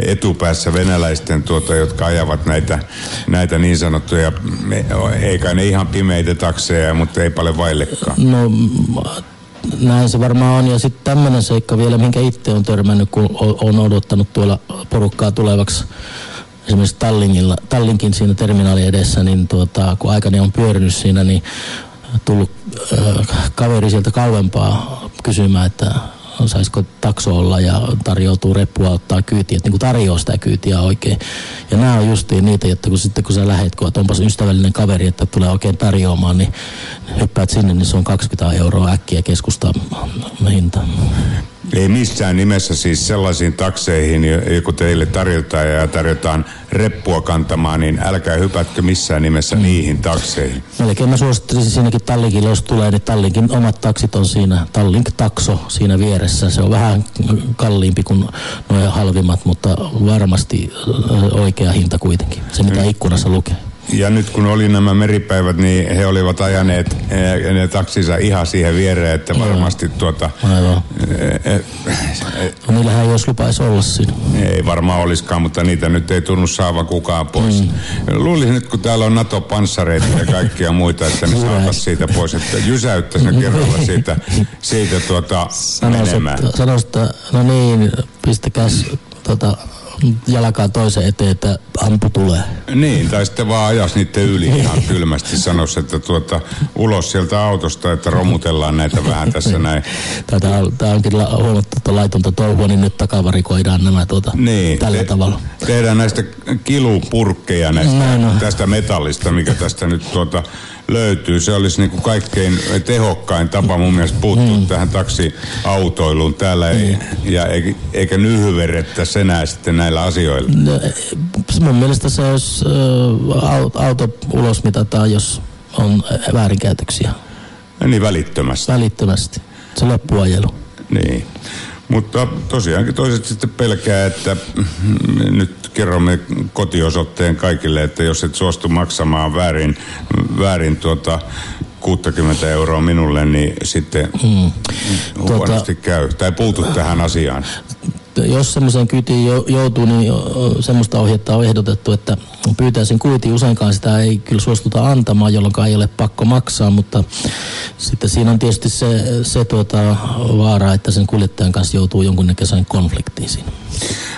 etupäässä 0.05 0.73
venäläisten, 0.73 1.43
tuota, 1.43 1.75
jotka 1.75 2.05
ajavat 2.05 2.45
näitä, 2.45 2.79
näitä 3.27 3.57
niin 3.57 3.77
sanottuja, 3.77 4.31
eikä 5.21 5.53
ne 5.53 5.65
ihan 5.65 5.87
pimeitä 5.87 6.35
takseja, 6.35 6.93
mutta 6.93 7.23
ei 7.23 7.29
paljon 7.29 7.57
vaillekaan. 7.57 8.13
No 8.17 8.51
näin 9.79 10.09
se 10.09 10.19
varmaan 10.19 10.65
on. 10.65 10.71
Ja 10.71 10.79
sitten 10.79 11.03
tämmöinen 11.03 11.43
seikka 11.43 11.77
vielä, 11.77 11.97
minkä 11.97 12.19
itse 12.19 12.51
on 12.51 12.63
törmännyt, 12.63 13.09
kun 13.11 13.29
on 13.39 13.79
odottanut 13.79 14.33
tuolla 14.33 14.59
porukkaa 14.89 15.31
tulevaksi 15.31 15.85
esimerkiksi 16.67 16.95
Tallinkin 17.69 18.13
siinä 18.13 18.33
terminaali 18.33 18.85
edessä, 18.85 19.23
niin 19.23 19.47
tuota, 19.47 19.95
kun 19.99 20.11
aikani 20.11 20.39
on 20.39 20.51
pyörinyt 20.51 20.95
siinä, 20.95 21.23
niin 21.23 21.43
tullut 22.25 22.51
äh, 22.93 23.51
kaveri 23.55 23.89
sieltä 23.89 24.11
kauempaa 24.11 25.09
kysymään, 25.23 25.65
että 25.65 25.91
saisiko 26.45 26.83
takso 27.01 27.37
olla 27.37 27.59
ja 27.59 27.81
tarjoutuu 28.03 28.53
reppua 28.53 28.89
ottaa 28.89 29.21
kyytiä, 29.21 29.57
että 29.57 29.69
niin 29.69 29.79
tarjoaa 29.79 30.17
sitä 30.17 30.37
kyytiä 30.37 30.81
oikein. 30.81 31.19
Ja 31.71 31.77
nämä 31.77 31.93
on 31.93 32.09
justiin 32.09 32.45
niitä, 32.45 32.67
että 32.71 32.89
kun 32.89 32.97
sitten 32.97 33.23
kun 33.23 33.35
sä 33.35 33.47
lähet, 33.47 33.75
kun 33.75 33.91
onpas 33.97 34.19
ystävällinen 34.19 34.73
kaveri, 34.73 35.07
että 35.07 35.25
tulee 35.25 35.49
oikein 35.49 35.77
tarjoamaan, 35.77 36.37
niin 36.37 36.53
hyppäät 37.19 37.49
sinne, 37.49 37.73
niin 37.73 37.85
se 37.85 37.97
on 37.97 38.03
20 38.03 38.57
euroa 38.57 38.91
äkkiä 38.91 39.21
keskusta 39.21 39.73
hinta. 40.49 40.81
Ei 41.73 41.87
missään 41.87 42.37
nimessä 42.37 42.75
siis 42.75 43.07
sellaisiin 43.07 43.53
takseihin, 43.53 44.21
kun 44.63 44.75
teille 44.75 45.05
tarjotaan 45.05 45.69
ja 45.69 45.87
tarjotaan 45.87 46.45
reppua 46.71 47.21
kantamaan, 47.21 47.79
niin 47.79 47.99
älkää 48.03 48.35
hypätkö 48.35 48.81
missään 48.81 49.21
nimessä 49.21 49.55
mm. 49.55 49.61
niihin 49.61 49.97
takseihin. 49.97 50.63
Melkein 50.79 51.09
mä 51.09 51.17
suosittelisin 51.17 51.71
siinäkin 51.71 52.03
Tallinkille, 52.05 52.49
jos 52.49 52.61
tulee, 52.61 52.91
niin 52.91 53.01
Tallinkin 53.01 53.51
omat 53.51 53.81
taksit 53.81 54.15
on 54.15 54.25
siinä, 54.25 54.67
Tallink 54.73 55.09
Takso 55.17 55.59
siinä 55.67 55.99
vieressä. 55.99 56.49
Se 56.49 56.61
on 56.61 56.71
vähän 56.71 57.05
kalliimpi 57.55 58.03
kuin 58.03 58.19
nuo 58.69 58.89
halvimmat, 58.89 59.45
mutta 59.45 59.69
varmasti 60.05 60.73
oikea 61.31 61.71
hinta 61.71 61.99
kuitenkin, 61.99 62.43
se 62.51 62.63
mitä 62.63 62.79
mm. 62.79 62.89
ikkunassa 62.89 63.29
lukee. 63.29 63.55
Ja 63.89 64.09
nyt 64.09 64.29
kun 64.29 64.45
oli 64.45 64.69
nämä 64.69 64.93
meripäivät, 64.93 65.57
niin 65.57 65.95
he 65.95 66.05
olivat 66.05 66.41
ajaneet 66.41 66.97
eh, 67.09 67.53
ne 67.53 67.67
taksinsa 67.67 68.17
ihan 68.17 68.47
siihen 68.47 68.75
viereen, 68.75 69.15
että 69.15 69.39
varmasti 69.39 69.89
tuota... 69.89 70.29
Aivan. 70.43 70.81
E, 71.09 71.53
e, 71.53 71.63
no, 72.67 72.73
niillähän 72.73 73.05
ei 73.05 73.11
olisi 73.11 73.27
lupaisi 73.27 73.63
olla 73.63 73.81
siinä. 73.81 74.13
Ei 74.35 74.65
varmaan 74.65 75.01
olisikaan, 75.01 75.41
mutta 75.41 75.63
niitä 75.63 75.89
nyt 75.89 76.11
ei 76.11 76.21
tunnu 76.21 76.47
saava 76.47 76.83
kukaan 76.83 77.27
pois. 77.27 77.61
Mm. 77.61 77.69
Luulisin 78.11 78.53
nyt, 78.53 78.67
kun 78.67 78.79
täällä 78.79 79.05
on 79.05 79.15
NATO-panssareita 79.15 80.19
ja 80.19 80.25
kaikkia 80.25 80.71
muita, 80.71 81.07
että 81.07 81.27
ne 81.27 81.35
saataisiin 81.35 81.83
siitä 81.83 82.07
pois, 82.07 82.33
että 82.33 82.57
jysäyttäisi 82.57 83.31
ne 83.31 83.41
kerralla 83.41 83.77
siitä, 83.85 84.15
siitä 84.61 84.99
tuota 84.99 85.47
sanois, 85.49 86.05
menemään. 86.05 86.45
Että, 86.45 86.57
sanois, 86.57 86.83
että 86.83 87.13
no 87.31 87.43
niin, 87.43 87.91
pistäkäs 88.21 88.85
tota, 89.23 89.57
jalkaa 90.27 90.69
toisen 90.69 91.07
eteen, 91.07 91.31
että 91.31 91.59
ampu 91.81 92.09
tulee. 92.09 92.41
Niin, 92.75 93.09
tai 93.09 93.25
sitten 93.25 93.47
vaan 93.47 93.67
ajas 93.67 93.95
niiden 93.95 94.23
yli 94.23 94.47
ihan 94.59 94.81
kylmästi 94.81 95.37
sanoisi, 95.37 95.79
että 95.79 95.99
tuota, 95.99 96.41
ulos 96.75 97.11
sieltä 97.11 97.43
autosta, 97.43 97.91
että 97.93 98.09
romutellaan 98.09 98.77
näitä 98.77 99.05
vähän 99.05 99.31
tässä 99.31 99.59
näin. 99.59 99.83
Tämä 100.77 100.93
onkin 100.93 101.11
huomattu 101.13 101.95
laitonta 101.95 102.31
touhua, 102.31 102.67
niin 102.67 102.81
nyt 102.81 102.97
takavarikoidaan 102.97 103.83
nämä 103.83 104.05
tuota, 104.05 104.31
niin, 104.35 104.79
tällä 104.79 104.97
te, 104.97 105.03
tavalla. 105.03 105.41
Tehdään 105.65 105.97
näistä 105.97 106.23
kilupurkkeja 106.63 107.71
näistä, 107.71 108.17
no. 108.17 108.31
tästä 108.39 108.67
metallista, 108.67 109.31
mikä 109.31 109.53
tästä 109.53 109.87
nyt 109.87 110.11
tuota, 110.11 110.43
löytyy. 110.87 111.39
Se 111.39 111.53
olisi 111.53 111.81
niin 111.81 111.89
kuin 111.89 112.01
kaikkein 112.01 112.59
tehokkain 112.85 113.49
tapa 113.49 113.77
mun 113.77 113.93
mielestä 113.93 114.17
puuttua 114.21 114.57
mm. 114.57 114.67
tähän 114.67 114.89
taksiautoiluun 114.89 116.33
täällä 116.33 116.71
ei, 116.71 116.95
mm. 116.95 117.31
ja 117.33 117.45
eikä, 117.45 117.73
eikä 117.93 118.17
nyhyverettäisi 118.17 119.19
enää 119.19 119.45
sitten 119.45 119.77
näillä 119.77 120.03
asioilla. 120.03 120.49
No, 120.55 120.71
mun 121.61 121.75
mielestä 121.75 122.09
se 122.09 122.21
olisi 122.21 122.65
äh, 122.65 123.85
auto 123.85 124.09
ulos 124.33 124.63
mitataan, 124.63 125.11
jos 125.11 125.41
on 125.77 126.03
väärinkäytöksiä. 126.33 127.11
Ja 127.79 127.87
niin 127.87 128.01
välittömästi. 128.01 128.71
Välittömästi. 128.71 129.41
Se 129.75 129.85
loppuajelu. 129.85 130.55
Niin. 130.89 131.27
Mutta 131.87 132.27
tosiaankin 132.49 132.95
toiset 132.95 133.25
sitten 133.25 133.49
pelkää, 133.49 134.05
että 134.05 134.37
nyt 135.31 135.71
kerromme 135.73 136.19
kotiosoitteen 136.53 137.35
kaikille, 137.35 137.83
että 137.83 138.03
jos 138.03 138.23
et 138.23 138.35
suostu 138.35 138.69
maksamaan 138.69 139.35
väärin, 139.35 139.77
väärin 140.39 140.77
tuota, 140.77 141.19
60 141.79 142.49
euroa 142.49 142.81
minulle, 142.81 143.25
niin 143.25 143.53
sitten 143.63 144.09
mm. 144.23 144.51
huonosti 145.19 145.75
tuota, 145.75 145.87
käy. 145.87 146.09
Tai 146.09 146.31
puutu 146.31 146.63
tähän 146.63 147.01
asiaan 147.01 147.45
jos 148.25 148.53
semmoiseen 148.53 148.87
kyytiin 148.87 149.25
joutuu, 149.47 149.85
niin 149.85 150.13
semmoista 150.59 150.99
ohjetta 150.99 151.35
on 151.35 151.45
ehdotettu, 151.45 151.91
että 151.91 152.17
pyytäisin 152.57 152.99
kuitin. 152.99 153.33
Useinkaan 153.33 153.73
sitä 153.73 153.99
ei 153.99 154.17
kyllä 154.17 154.41
suostuta 154.41 154.91
antamaan, 154.91 155.33
jolloin 155.33 155.53
ei 155.67 155.75
ole 155.75 155.87
pakko 155.87 156.25
maksaa, 156.25 156.69
mutta 156.69 157.03
sitten 157.77 158.09
siinä 158.09 158.31
on 158.31 158.39
tietysti 158.39 158.69
se, 158.69 159.23
se 159.23 159.45
tuota, 159.45 159.95
vaara, 160.37 160.73
että 160.73 160.91
sen 160.91 161.07
kuljettajan 161.07 161.51
kanssa 161.51 161.77
joutuu 161.77 162.01
jonkunnäköiseen 162.01 162.65
konfliktiin 162.65 163.29
siinä. 163.29 163.51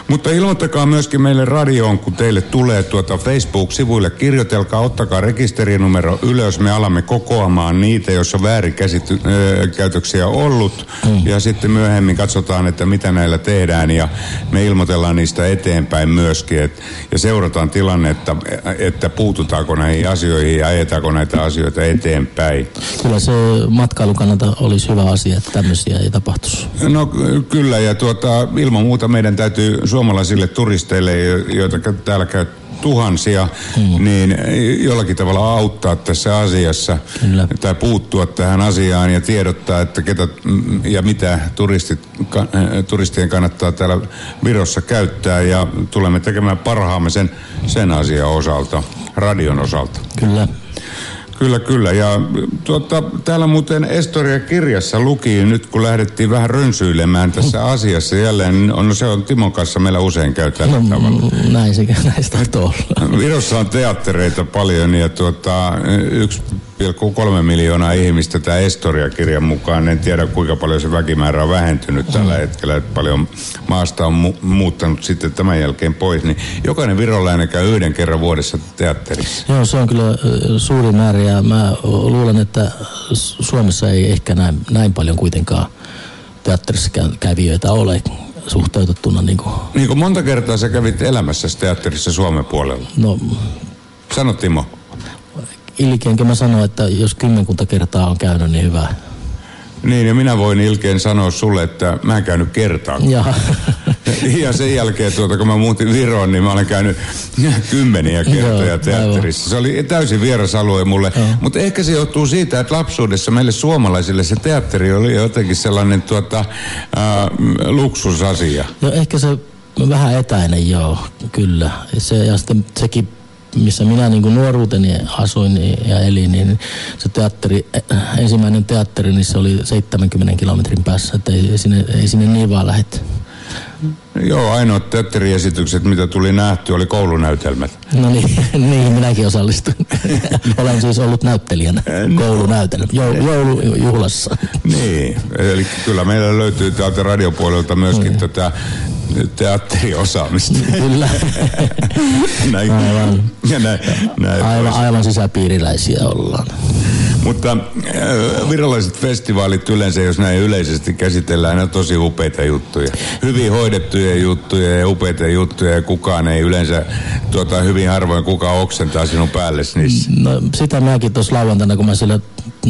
Mutta 0.07 0.31
ilmoittakaa 0.31 0.85
myöskin 0.85 1.21
meille 1.21 1.45
radioon, 1.45 1.99
kun 1.99 2.13
teille 2.13 2.41
tulee 2.41 2.83
tuota 2.83 3.17
Facebook-sivuille. 3.17 4.09
Kirjoitelkaa, 4.09 4.81
ottakaa 4.81 5.21
rekisterinumero 5.21 6.19
ylös. 6.21 6.59
Me 6.59 6.71
alamme 6.71 7.01
kokoamaan 7.01 7.81
niitä, 7.81 8.12
jos 8.12 8.35
on 8.35 8.43
väärinkäytöksiä 8.43 10.27
ollut. 10.27 10.88
Mm. 11.05 11.27
Ja 11.27 11.39
sitten 11.39 11.71
myöhemmin 11.71 12.15
katsotaan, 12.15 12.67
että 12.67 12.85
mitä 12.85 13.12
näillä 13.12 13.38
tehdään. 13.38 13.88
Ja 13.91 14.08
me 14.52 14.65
ilmoitellaan 14.65 15.15
niistä 15.15 15.47
eteenpäin 15.47 16.10
myöskin. 16.10 16.62
Et, 16.62 16.82
ja 17.12 17.19
seurataan 17.19 17.69
tilannetta, 17.69 18.36
että 18.80 19.10
puututaanko 19.10 19.75
näihin 19.75 20.10
asioihin 20.10 20.60
ja 20.60 20.67
ajetaanko 20.67 21.12
näitä 21.12 21.43
asioita 21.43 21.84
eteenpäin. 21.84 22.67
Kyllä 23.02 23.19
se 23.19 23.32
matkailun 23.69 24.15
kannalta 24.15 24.54
olisi 24.60 24.89
hyvä 24.89 25.04
asia, 25.04 25.38
että 25.38 25.52
tämmöisiä 25.52 25.99
ei 25.99 26.10
tapahtuisi. 26.10 26.67
No 26.82 27.06
kyllä, 27.49 27.80
ja 27.80 27.95
tuota, 27.95 28.47
ilman 28.58 28.84
muuta 28.84 29.08
meidän 29.08 29.36
täytyy 29.36 29.88
suomalaisille 29.88 30.47
turisteille, 30.47 31.17
joita 31.47 31.93
täällä 32.06 32.25
käy 32.25 32.45
tuhansia, 32.81 33.47
mm. 33.77 34.03
niin 34.03 34.37
jollakin 34.79 35.15
tavalla 35.15 35.53
auttaa 35.53 35.95
tässä 35.95 36.37
asiassa 36.37 36.97
Kyllä. 37.19 37.47
tai 37.61 37.75
puuttua 37.75 38.25
tähän 38.25 38.61
asiaan 38.61 39.13
ja 39.13 39.21
tiedottaa, 39.21 39.81
että 39.81 40.01
ketä 40.01 40.27
ja 40.83 41.01
mitä 41.01 41.39
turistit, 41.55 41.99
turistien 42.87 43.29
kannattaa 43.29 43.71
täällä 43.71 43.97
Virossa 44.43 44.81
käyttää 44.81 45.41
ja 45.41 45.67
tulemme 45.91 46.19
tekemään 46.19 46.57
parhaamme 46.57 47.09
sen, 47.09 47.31
sen 47.67 47.91
asian 47.91 48.29
osalta, 48.29 48.83
radion 49.15 49.59
osalta. 49.59 49.99
Kyllä. 50.19 50.47
Kyllä, 51.39 51.60
kyllä. 51.60 51.91
Ja 51.91 52.21
tuota, 52.63 53.04
täällä 53.25 53.47
muuten 53.47 53.84
Estoria-kirjassa 53.84 54.99
luki 54.99 55.45
nyt, 55.45 55.65
kun 55.65 55.84
lähdettiin 55.84 56.30
vähän 56.30 56.49
rönsyilemään 56.49 57.32
tässä 57.32 57.65
asiassa 57.65 58.15
jälleen. 58.15 58.67
No, 58.67 58.84
no 58.84 58.93
se 58.93 59.06
on 59.06 59.23
Timon 59.23 59.52
kanssa 59.52 59.80
meillä 59.80 59.99
usein 59.99 60.34
käy 60.34 60.52
tällä 60.52 60.80
no, 60.80 60.89
tavalla. 60.89 61.32
Näin 61.52 61.75
se, 61.75 61.86
se 62.21 62.60
olla. 62.60 62.73
Virossa 63.19 63.60
on 63.60 63.69
teattereita 63.69 64.43
paljon 64.43 64.95
ja 64.95 65.10
tuota, 65.10 65.73
yksi 66.12 66.41
1,3 66.83 67.41
miljoonaa 67.41 67.91
ihmistä 67.91 68.39
tämä 68.39 68.57
Estoria-kirjan 68.57 69.43
mukaan. 69.43 69.89
En 69.89 69.99
tiedä 69.99 70.27
kuinka 70.27 70.55
paljon 70.55 70.81
se 70.81 70.91
väkimäärä 70.91 71.43
on 71.43 71.49
vähentynyt 71.49 72.07
mm. 72.07 72.13
tällä 72.13 72.33
hetkellä, 72.33 72.75
että 72.75 72.93
paljon 72.93 73.27
maasta 73.67 74.07
on 74.07 74.13
mu- 74.13 74.37
muuttanut 74.45 75.03
sitten 75.03 75.33
tämän 75.33 75.59
jälkeen 75.59 75.93
pois. 75.93 76.23
Niin 76.23 76.37
jokainen 76.63 76.97
virolainen 76.97 77.47
käy 77.47 77.75
yhden 77.75 77.93
kerran 77.93 78.19
vuodessa 78.19 78.59
teatterissa. 78.75 79.53
Joo, 79.53 79.65
se 79.65 79.77
on 79.77 79.87
kyllä 79.87 80.17
suuri 80.57 80.91
määrä 80.91 81.19
ja 81.19 81.41
mä 81.41 81.73
luulen, 81.83 82.37
että 82.37 82.71
Suomessa 83.39 83.89
ei 83.89 84.11
ehkä 84.11 84.35
näin, 84.35 84.57
näin 84.71 84.93
paljon 84.93 85.15
kuitenkaan 85.15 85.65
teatterissa 86.43 86.89
kävijöitä 87.19 87.71
ole 87.71 88.03
suhteutettuna. 88.47 89.21
Niin 89.21 89.37
kuin... 89.37 89.55
Niin 89.73 89.87
kuin 89.87 89.99
monta 89.99 90.23
kertaa 90.23 90.57
sä 90.57 90.69
kävit 90.69 91.01
elämässä 91.01 91.47
teatterissa 91.59 92.11
Suomen 92.11 92.45
puolella? 92.45 92.87
No... 92.97 93.19
Sano 94.15 94.33
Timo 94.33 94.65
ilkeenkin 95.79 96.27
mä 96.27 96.35
sanoin, 96.35 96.65
että 96.65 96.83
jos 96.83 97.15
kymmenkunta 97.15 97.65
kertaa 97.65 98.09
on 98.09 98.17
käynyt, 98.17 98.51
niin 98.51 98.65
hyvä. 98.65 98.87
Niin, 99.83 100.07
ja 100.07 100.15
minä 100.15 100.37
voin 100.37 100.59
ilkeen 100.59 100.99
sanoa 100.99 101.31
sulle, 101.31 101.63
että 101.63 101.97
mä 102.03 102.17
en 102.17 102.23
käynyt 102.23 102.49
kertaan. 102.49 103.09
Ja, 103.09 103.25
ja 104.43 104.53
sen 104.53 104.75
jälkeen, 104.75 105.13
tuota, 105.13 105.37
kun 105.37 105.47
mä 105.47 105.57
muutin 105.57 105.93
Viroon, 105.93 106.31
niin 106.31 106.43
mä 106.43 106.51
olen 106.51 106.65
käynyt 106.65 106.97
kymmeniä 107.69 108.23
kertoja 108.23 108.77
teatterissa. 108.77 109.49
Se 109.49 109.55
oli 109.55 109.83
täysin 109.83 110.21
vieras 110.21 110.55
alue 110.55 110.85
mulle. 110.85 111.13
Mutta 111.41 111.59
ehkä 111.59 111.83
se 111.83 111.91
johtuu 111.91 112.27
siitä, 112.27 112.59
että 112.59 112.75
lapsuudessa 112.75 113.31
meille 113.31 113.51
suomalaisille 113.51 114.23
se 114.23 114.35
teatteri 114.35 114.93
oli 114.93 115.15
jotenkin 115.15 115.55
sellainen 115.55 116.01
tuota, 116.01 116.39
äh, 116.39 116.45
luksusasia. 117.65 118.65
Joo, 118.81 118.91
ehkä 118.91 119.19
se 119.19 119.27
vähän 119.89 120.13
etäinen, 120.13 120.69
joo, 120.69 120.97
kyllä. 121.31 121.71
Se, 121.97 122.15
ja 122.15 122.37
sitten 122.37 122.65
sekin 122.77 123.07
missä 123.55 123.85
minä 123.85 124.09
niin 124.09 124.21
kuin 124.21 124.35
nuoruuteni 124.35 124.93
asuin 125.17 125.77
ja 125.88 125.99
elin, 125.99 126.31
niin 126.31 126.59
se 126.97 127.09
teatteri, 127.09 127.65
ensimmäinen 128.17 128.65
teatteri, 128.65 129.12
niin 129.12 129.25
se 129.25 129.38
oli 129.38 129.59
70 129.63 130.35
kilometrin 130.35 130.83
päässä, 130.83 131.15
että 131.15 131.31
ei, 131.31 131.51
ei, 131.51 131.57
sinne, 131.57 131.85
ei 132.01 132.07
sinne 132.07 132.25
niin 132.25 132.49
vaan 132.49 132.67
lähdet. 132.67 133.03
Joo, 134.21 134.51
ainoat 134.51 134.89
teatteriesitykset, 134.89 135.83
mitä 135.83 136.07
tuli 136.07 136.31
nähty, 136.31 136.73
oli 136.73 136.85
koulunäytelmät. 136.85 137.71
No 137.93 138.09
niin, 138.09 138.35
niin 138.69 138.91
minäkin 138.91 139.27
osallistuin. 139.27 139.75
Olen 140.57 140.81
siis 140.81 140.99
ollut 140.99 141.23
näyttelijänä 141.23 141.83
koulunäytelmä, 142.15 142.88
joulujuhlassa. 142.93 144.38
Niin, 144.63 145.21
eli 145.38 145.67
kyllä 145.85 146.05
meillä 146.05 146.38
löytyy 146.38 146.71
täältä 146.71 147.03
radiopuolelta 147.03 147.75
myöskin 147.75 148.12
mm. 148.12 148.17
tätä 148.17 148.51
teatteriosaamista. 149.35 150.59
Kyllä. 150.71 151.09
näin, 152.51 152.71
aivan. 152.71 153.23
Ja 153.49 153.59
näin, 153.59 153.79
näin 154.19 154.43
aivan, 154.43 154.73
aivan 154.73 155.03
sisäpiiriläisiä 155.03 155.99
ollaan. 156.03 156.47
Mutta 157.23 157.51
äh, 157.51 158.49
viralliset 158.49 158.97
festivaalit 158.97 159.69
yleensä, 159.69 160.01
jos 160.01 160.19
näin 160.19 160.39
yleisesti 160.39 160.93
käsitellään, 160.93 161.57
ne 161.57 161.63
on 161.63 161.69
tosi 161.69 161.97
upeita 161.97 162.43
juttuja. 162.43 162.91
Hyvin 163.21 163.51
hoidettuja 163.51 164.15
juttuja 164.15 164.79
ja 164.79 164.87
upeita 164.87 165.27
juttuja 165.27 165.71
ja 165.71 165.81
kukaan 165.81 166.27
ei 166.27 166.41
yleensä, 166.41 166.85
tuota, 167.31 167.61
hyvin 167.61 167.89
harvoin 167.89 168.23
kukaan 168.23 168.57
oksentaa 168.57 169.05
sinun 169.05 169.29
päälle 169.29 169.61
niissä. 169.75 170.11
No 170.17 170.41
sitä 170.55 170.81
mäkin 170.81 171.13
tuossa 171.13 171.35
lauantaina, 171.35 171.75
kun 171.75 171.85
mä 171.85 171.95
siellä 171.95 172.19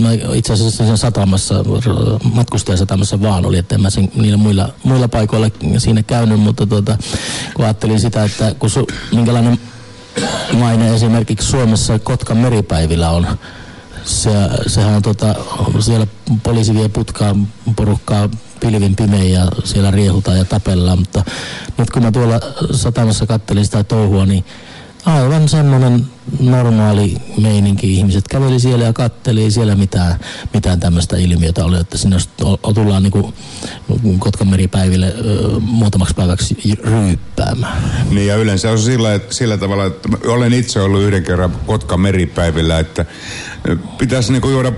mä 0.02 0.10
itse 0.34 0.54
asiassa 0.54 0.86
sen 0.86 0.98
satamassa, 0.98 1.56
matkustajasatamassa 2.34 3.22
vaan 3.22 3.46
oli, 3.46 3.58
että 3.58 3.76
en 3.76 3.82
mä 3.82 3.90
sen, 3.90 4.12
niillä 4.16 4.38
muilla, 4.38 4.70
muilla 4.84 5.08
paikoilla 5.08 5.48
siinä 5.78 6.04
käynyt, 6.04 6.40
mutta 6.40 6.66
tuota, 6.66 6.98
kun 7.54 7.66
ajattelin 7.66 8.00
sitä, 8.00 8.24
että 8.24 8.56
kun 8.60 8.70
su, 8.70 8.88
minkälainen 9.12 9.60
maine 10.54 10.96
esimerkiksi 10.96 11.48
Suomessa 11.48 12.00
Kotkan 12.00 12.38
meripäivillä 12.38 13.10
on, 13.10 13.28
se, 14.04 14.30
sehän 14.68 14.96
on 14.96 15.02
tota, 15.02 15.36
siellä 15.80 16.08
poliisi 16.44 16.74
vie 16.74 16.90
putkaa 16.90 17.36
porukkaa 17.76 18.30
pilvin 18.60 18.96
pimein 18.96 19.32
ja 19.32 19.48
siellä 19.64 19.92
riehutaan 19.92 20.38
ja 20.38 20.46
tapellaan, 20.46 21.00
mutta 21.00 21.24
nyt 21.78 21.90
kun 21.90 22.04
mä 22.04 22.12
tuolla 22.12 22.40
satamassa 22.72 23.26
kattelin 23.26 23.66
sitä 23.66 23.84
touhua, 23.84 24.26
niin 24.26 24.46
aivan 25.06 25.50
semmoinen 25.50 26.08
normaali 26.40 27.18
meininki. 27.42 27.94
Ihmiset 27.94 28.28
käveli 28.28 28.60
siellä 28.60 28.86
ja 28.86 28.94
katteli 28.94 29.52
siellä 29.52 29.76
mitään, 29.76 30.20
mitään 30.54 30.80
tämmöistä 30.80 31.18
ilmiötä 31.18 31.66
oli, 31.66 31.80
että 31.80 31.98
sinne 31.98 32.18
tullaan 32.74 33.04
niin 33.04 34.20
Kotkan 34.20 34.48
meripäiville 34.48 35.14
muutamaksi 35.62 36.14
päiväksi 36.14 36.58
ryyppäämään. 36.84 37.84
Niin 38.10 38.28
ja 38.28 38.36
yleensä 38.36 38.72
on 38.72 38.80
sillä, 38.80 39.20
sillä 39.30 39.58
tavalla, 39.58 39.86
että 39.86 40.10
olen 40.26 40.54
itse 40.54 40.82
ollut 40.82 41.02
yhden 41.02 41.24
kerran 41.24 41.52
Kotkan 41.66 42.00
meripäivillä, 42.00 42.80
että 42.80 43.06
pitäisi 43.98 44.32
niin 44.32 44.52
juoda 44.52 44.72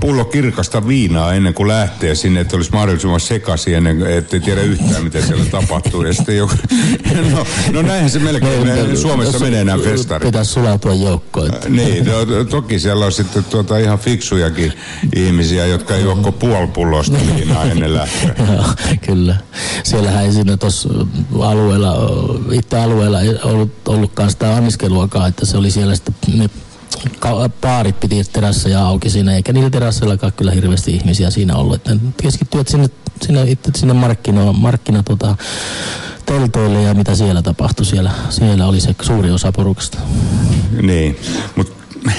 pullo 0.00 0.24
kirkasta 0.24 0.88
viinaa 0.88 1.34
ennen 1.34 1.54
kuin 1.54 1.68
lähtee 1.68 2.14
sinne, 2.14 2.40
että 2.40 2.56
olisi 2.56 2.70
mahdollisimman 2.72 3.20
sekaisin 3.20 3.74
ennen, 3.74 4.06
ettei 4.06 4.40
tiedä 4.40 4.60
yhtään, 4.60 5.04
mitä 5.04 5.20
siellä 5.20 5.44
tapahtuu. 5.44 6.02
Ja 6.02 6.12
sitten 6.12 6.36
joku, 6.36 6.54
no, 7.32 7.46
no 7.72 7.82
näinhän 7.82 8.10
se 8.10 8.18
melkein 8.18 8.90
no, 8.90 8.96
Suomessa 8.96 9.38
menee 9.38 9.64
nämä 9.64 9.82
festarit. 9.82 10.26
Pitäisi 10.26 10.52
sulautua 10.52 10.89
joukkoon. 10.94 11.54
Äh, 11.54 11.70
niin, 11.70 12.04
to, 12.04 12.44
toki 12.44 12.78
siellä 12.78 13.06
on 13.06 13.12
sitten 13.12 13.44
tuota 13.44 13.78
ihan 13.78 13.98
fiksujakin 13.98 14.72
ihmisiä, 15.16 15.66
jotka 15.66 15.94
ei 15.94 16.02
juokko 16.02 16.32
puoli 16.32 16.66
pullosta 16.66 17.18
viinaa 17.36 17.64
ennen 17.72 17.94
lähtöä. 17.94 18.34
kyllä. 19.06 19.36
Siellähän 19.84 20.24
ei 20.24 20.32
siinä 20.32 20.56
tuossa 20.56 20.88
alueella, 21.40 21.96
itse 22.52 22.78
alueella 22.78 23.20
ei 23.20 23.28
ollut, 23.42 23.88
ollutkaan 23.88 24.30
sitä 24.30 24.56
anniskeluakaan, 24.56 25.28
että 25.28 25.46
se 25.46 25.56
oli 25.56 25.70
siellä 25.70 25.94
sitten 25.94 26.38
ne 26.38 26.50
baarit 27.60 28.00
piti 28.00 28.24
terasseja 28.32 28.86
auki 28.86 29.10
siinä, 29.10 29.36
eikä 29.36 29.52
niillä 29.52 29.70
terasseillakaan 29.70 30.32
kyllä 30.32 30.52
hirveästi 30.52 30.90
ihmisiä 30.94 31.30
siinä 31.30 31.56
ollut. 31.56 31.74
Että 31.74 31.96
keskittyivät 32.22 32.68
sinne, 32.68 32.88
sinne, 33.22 33.50
itse 33.50 33.70
sinne 33.76 33.94
markkino, 33.94 34.52
markkina 34.52 35.02
tota, 35.02 35.36
teltoille 36.30 36.82
ja 36.82 36.94
mitä 36.94 37.14
siellä 37.14 37.42
tapahtui. 37.42 37.86
Siellä, 37.86 38.10
siellä 38.28 38.66
oli 38.66 38.80
se 38.80 38.94
suuri 39.00 39.30
osa 39.30 39.52
porukasta. 39.52 39.98
Niin, 40.82 41.18
mutta 41.56 41.72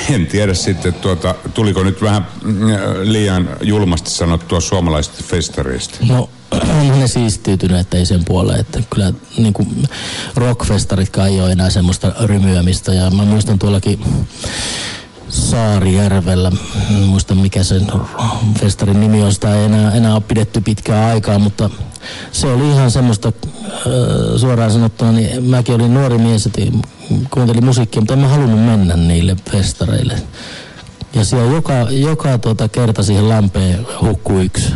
en 0.10 0.28
tiedä 0.28 0.54
sitten, 0.54 0.94
tuota, 0.94 1.36
tuliko 1.54 1.84
nyt 1.84 2.02
vähän 2.02 2.28
mm, 2.44 2.68
liian 3.04 3.50
julmasti 3.62 4.10
sanottua 4.10 4.60
suomalaisista 4.60 5.24
festareista? 5.28 5.98
No 6.08 6.30
on 6.52 7.00
ne 7.00 7.08
siistiytynyt, 7.08 7.80
että 7.80 7.98
ei 7.98 8.06
sen 8.06 8.26
puoleen, 8.26 8.60
että 8.60 8.80
kyllä 8.90 9.14
niin 9.38 9.54
kuin 9.54 9.90
rockfestaritkaan 10.36 11.30
ei 11.30 11.42
ole 11.42 11.52
enää 11.52 11.70
semmoista 11.70 12.14
rymyämistä 12.24 12.94
ja 12.94 13.12
mä 13.12 13.26
muistan 13.26 13.60
tuollakin 13.60 14.00
Saarijärvellä, 15.32 16.52
en 16.90 16.96
muista 16.96 17.36
mikä 17.36 17.64
sen 17.64 17.88
festarin 18.60 19.00
nimi 19.00 19.24
on, 19.24 19.34
sitä 19.34 19.56
ei 19.56 19.66
enää, 19.66 19.92
enää 19.92 20.14
ole 20.14 20.22
pidetty 20.28 20.62
pitkää 20.62 21.08
aikaa, 21.08 21.40
mutta 21.40 21.70
se 22.32 22.48
oli 22.48 22.72
ihan 22.72 22.92
semmoista 22.92 23.28
äh, 23.28 23.72
suoraan 24.38 24.72
sanottuna, 24.72 25.12
niin 25.12 25.44
mäkin 25.44 25.76
olin 25.76 25.94
nuori 25.94 26.18
mies, 26.18 26.46
että 26.46 26.62
kuuntelin 27.34 27.66
musiikkia, 27.66 28.02
mutta 28.02 28.14
en 28.14 28.20
mä 28.20 28.28
halunnut 28.28 28.66
mennä 28.66 28.96
niille 28.96 29.36
festareille. 29.52 30.22
Ja 31.14 31.26
siellä 31.26 31.56
joka, 31.56 31.74
joka 31.90 32.38
tuota 32.38 32.70
kerta 32.70 33.04
siihen 33.04 33.30
lämpeen 33.30 33.88
hukkui 34.02 34.46
yksi 34.46 34.74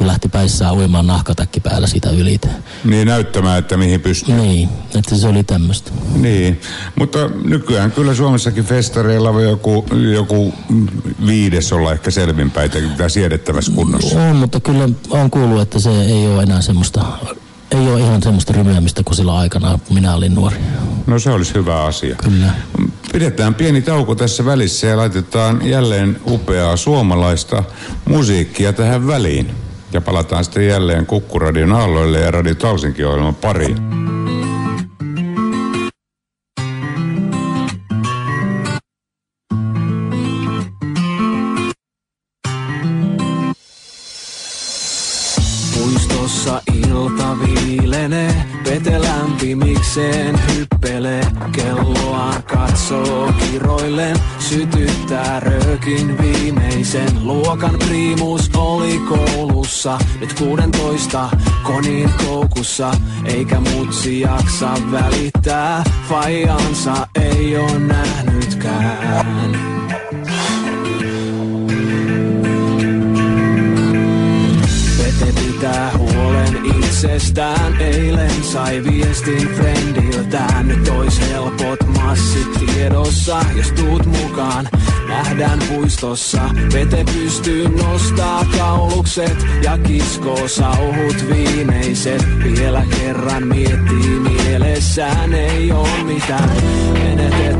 kun 0.00 0.06
lähti 0.06 0.28
päissään 0.28 0.74
uimaan 0.74 1.06
nahkatakki 1.06 1.60
päällä 1.60 1.86
sitä 1.86 2.10
ylitä. 2.10 2.48
Niin 2.84 3.08
näyttämään, 3.08 3.58
että 3.58 3.76
mihin 3.76 4.00
pystyy. 4.00 4.34
Niin, 4.34 4.68
että 4.98 5.16
se 5.16 5.28
oli 5.28 5.44
tämmöistä. 5.44 5.90
Niin, 6.14 6.60
mutta 6.98 7.18
nykyään 7.44 7.92
kyllä 7.92 8.14
Suomessakin 8.14 8.64
festareilla 8.64 9.34
voi 9.34 9.44
joku, 9.44 9.86
joku 10.14 10.54
viides 11.26 11.72
olla 11.72 11.92
ehkä 11.92 12.10
selvinpäin 12.10 12.70
tai 12.96 13.10
siedettävässä 13.10 13.72
kunnossa. 13.72 14.22
On, 14.22 14.36
mutta 14.36 14.60
kyllä 14.60 14.88
on 15.10 15.30
kuullut, 15.30 15.60
että 15.60 15.78
se 15.78 16.02
ei 16.02 16.26
ole 16.26 16.42
enää 16.42 16.60
semmoista 16.60 17.04
ei 17.70 17.88
ole 17.88 18.00
ihan 18.00 18.22
semmoista 18.22 18.52
rymyämistä 18.52 19.02
kuin 19.04 19.16
silloin 19.16 19.38
aikana, 19.38 19.78
kun 19.86 19.94
minä 19.94 20.14
olin 20.14 20.34
nuori. 20.34 20.56
No 21.06 21.18
se 21.18 21.30
olisi 21.30 21.54
hyvä 21.54 21.84
asia. 21.84 22.16
Kyllä. 22.24 22.50
Pidetään 23.12 23.54
pieni 23.54 23.82
tauko 23.82 24.14
tässä 24.14 24.44
välissä 24.44 24.86
ja 24.86 24.96
laitetaan 24.96 25.68
jälleen 25.68 26.20
upeaa 26.26 26.76
suomalaista 26.76 27.64
musiikkia 28.08 28.72
tähän 28.72 29.06
väliin. 29.06 29.50
Ja 29.92 30.00
palataan 30.00 30.44
sitten 30.44 30.66
jälleen 30.66 31.06
Kukkuradion 31.06 31.72
aalloille 31.72 32.20
ja 32.20 32.30
Radio 32.30 32.54
Talsinkin 32.54 33.06
ohjelman 33.06 33.34
pariin. 33.34 33.76
Puistossa 45.78 46.62
ilta 46.74 47.36
viilenee, 47.40 48.34
vete 48.64 49.02
lämpimikseen 49.02 50.40
hyppelee, 50.54 51.26
kelloa 51.52 52.34
katsoo 52.52 53.32
kiroillen, 53.38 54.16
sytyttää 54.38 55.40
röökin 55.40 56.18
viimeisen. 56.18 57.08
Luokan 57.22 57.74
priimus 57.88 58.50
oli 58.56 58.69
koulussa, 59.82 59.98
nyt 60.20 60.32
16 60.32 61.30
konin 61.62 62.10
koukussa, 62.26 62.92
eikä 63.24 63.60
mutsi 63.60 64.20
jaksa 64.20 64.74
välittää, 64.90 65.84
fajansa 66.08 67.06
ei 67.14 67.56
oo 67.56 67.78
nähnytkään. 67.78 69.70
Pitää 75.34 75.90
huolen 75.98 76.56
itsestään. 76.64 77.80
Eilen 77.80 78.42
sai 78.42 78.84
viestin 78.84 79.48
friendiltään. 79.48 80.68
Nyt 80.68 80.88
ois 80.88 81.20
helpot 81.20 81.78
massit 81.98 82.48
tiedossa 82.52 83.40
Jos 83.56 83.72
tuut 83.72 84.06
mukaan 84.06 84.68
nähdään 85.10 85.58
puistossa. 85.68 86.40
Vete 86.74 87.04
pystyy 87.04 87.68
nostaa 87.68 88.44
kaulukset 88.58 89.46
Ja 89.62 89.78
kiskoo 89.78 90.48
sauhut 90.48 91.24
viimeiset. 91.28 92.26
Vielä 92.44 92.82
kerran 92.96 93.46
miettii 93.46 94.20
mielessään 94.20 95.34
Ei 95.34 95.72
oo 95.72 95.88
mitään 96.04 96.50
menetettävää 96.92 97.59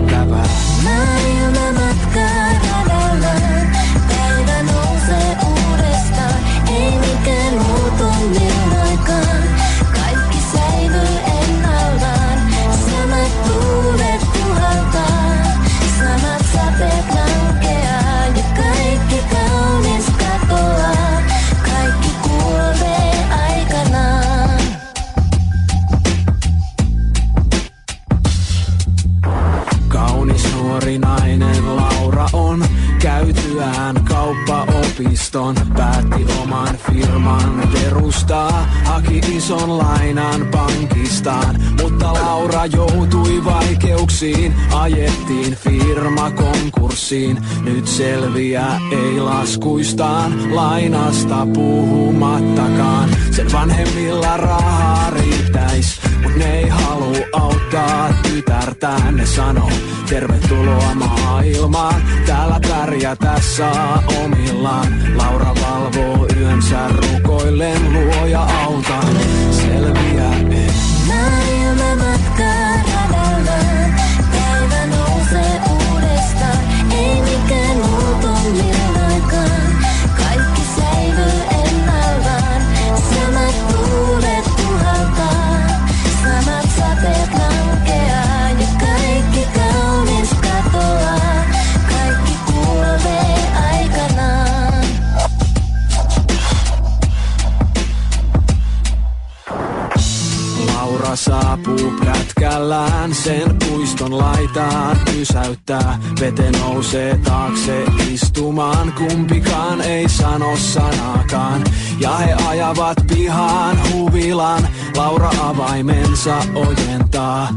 Kaunis 30.91 31.07
nuori 31.07 31.21
nainen 31.21 31.77
Laura 31.77 32.27
on 32.33 32.65
käytyään 33.03 34.05
kauppaopiston. 34.05 35.55
Päätti 35.77 36.27
oman 36.43 36.77
firman 36.93 37.69
perustaa 37.73 38.67
haki 38.85 39.19
ison 39.19 39.79
lainan 39.79 40.47
pankistaan. 40.51 41.57
Mutta 41.83 42.13
Laura 42.13 42.67
joutui 42.67 43.45
vaikeuksiin, 43.45 44.55
ajettiin 44.73 45.55
firma 45.55 46.31
konkurssiin. 46.31 47.39
Nyt 47.65 47.87
selviä 47.87 48.65
ei 48.91 49.21
laskuistaan, 49.21 50.55
lainasta 50.57 51.47
puhumattakaan. 51.55 53.11
Sen 53.31 53.53
vanhemmilla 53.53 54.37
rahaa 54.37 55.11
riittäis, 55.11 56.01
mut 56.23 56.37
ne 56.37 56.59
ei 56.59 56.69
halua 56.69 57.17
auttaa 57.33 58.15
tytärtään. 58.23 59.17
Ne 59.17 59.27
sanoo, 59.27 59.71
tervetuloa 60.09 60.95
maailmaan, 60.95 62.03
täällä 62.27 62.61
pärjätä 62.69 63.41
saa 63.57 64.03
omillaan. 64.25 64.87
Laura 65.17 65.55
valvoo 65.63 66.27
yönsä 66.41 66.89
rukoillen, 66.89 67.93
luoja 67.93 68.41
auta, 68.41 69.01
selviä 69.51 70.31
ei. 70.51 70.90
Saapuu 101.71 101.93
prätkällään, 102.01 103.15
sen 103.15 103.57
puiston 103.69 104.19
laitaan 104.19 104.97
pysäyttää. 105.05 105.99
Vete 106.21 106.51
nousee 106.51 107.19
taakse 107.25 107.85
istumaan, 108.13 108.93
kumpikaan 108.93 109.81
ei 109.81 110.09
sano 110.09 110.57
sanaakaan. 110.57 111.65
Ja 112.01 112.17
he 112.17 112.35
ajavat 112.49 112.97
pihaan 113.15 113.79
huvilan, 113.93 114.69
Laura 114.97 115.31
avaimensa 115.41 116.43
ojentaa. 116.55 117.49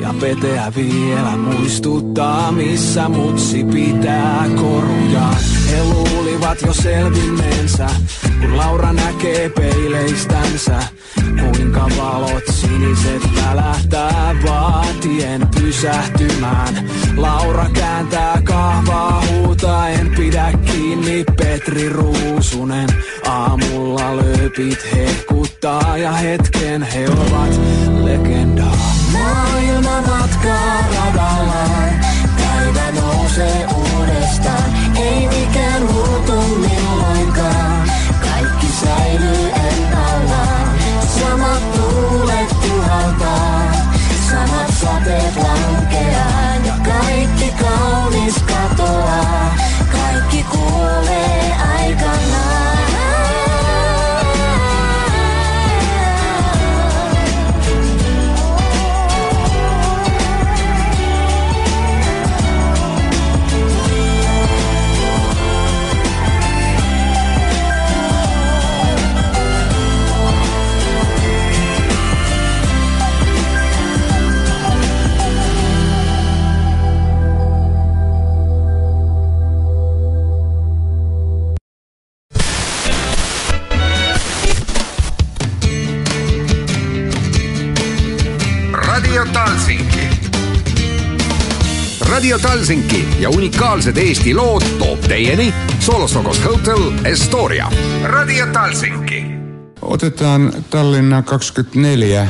Ja 0.00 0.14
Peteä 0.20 0.72
vielä 0.76 1.36
muistuttaa, 1.36 2.52
missä 2.52 3.08
mutsi 3.08 3.64
pitää 3.64 4.44
korujaan. 4.56 5.36
He 5.70 5.84
luulivat 5.84 6.62
jo 6.66 6.72
selvinneensä, 6.72 7.86
kun 8.40 8.56
Laura 8.56 8.92
näkee 8.92 9.48
peileistänsä. 9.48 10.78
Kuinka 11.40 11.88
valot 11.98 12.44
siniset 12.50 13.22
välähtää 13.36 14.36
vaatien 14.46 15.48
pysähtymään. 15.60 16.90
Laura 17.16 17.66
kääntää 17.72 18.42
kahvaa 18.44 19.22
huutaen, 19.30 20.12
pidä 20.16 20.52
kiinni 20.64 21.24
Petri 21.36 21.88
Ruusunen. 21.88 22.88
Aamulla 23.26 24.16
lööpit 24.16 24.78
hehkuttaa 24.94 25.98
ja 25.98 26.12
hetken 26.12 26.82
he 26.82 27.08
ovat 27.08 27.60
legendaa. 28.04 28.75
Maailma 29.12 30.00
matkaa 30.00 30.84
radallaan, 30.96 32.00
päivä 32.36 32.92
nousee 33.00 33.66
uudestaan. 33.74 34.96
Ei 34.96 35.28
mikään 35.28 35.82
muutu 35.82 36.56
milloinkaan, 36.56 37.90
kaikki 38.20 38.66
säilyy 38.66 39.50
ennallaan. 39.50 40.78
Samat 41.20 41.72
tuulet 41.72 42.48
puhaltaa, 42.48 43.72
samat 44.30 44.74
sateet 44.80 45.36
lankeaa 45.36 46.25
Radio 92.16 92.38
Talsinki 92.38 93.08
ja 93.20 93.30
unikaalsed 93.30 93.96
Eesti 93.96 94.34
lood 94.34 94.62
toob 94.78 95.00
teieni 95.00 95.54
Solosokos 95.80 96.44
Hotel 96.44 96.92
Estoria. 97.04 97.70
Radio 98.04 98.46
Talsinki. 98.52 99.24
Otetaan 99.82 100.52
Tallinna 100.70 101.22
24 101.22 102.28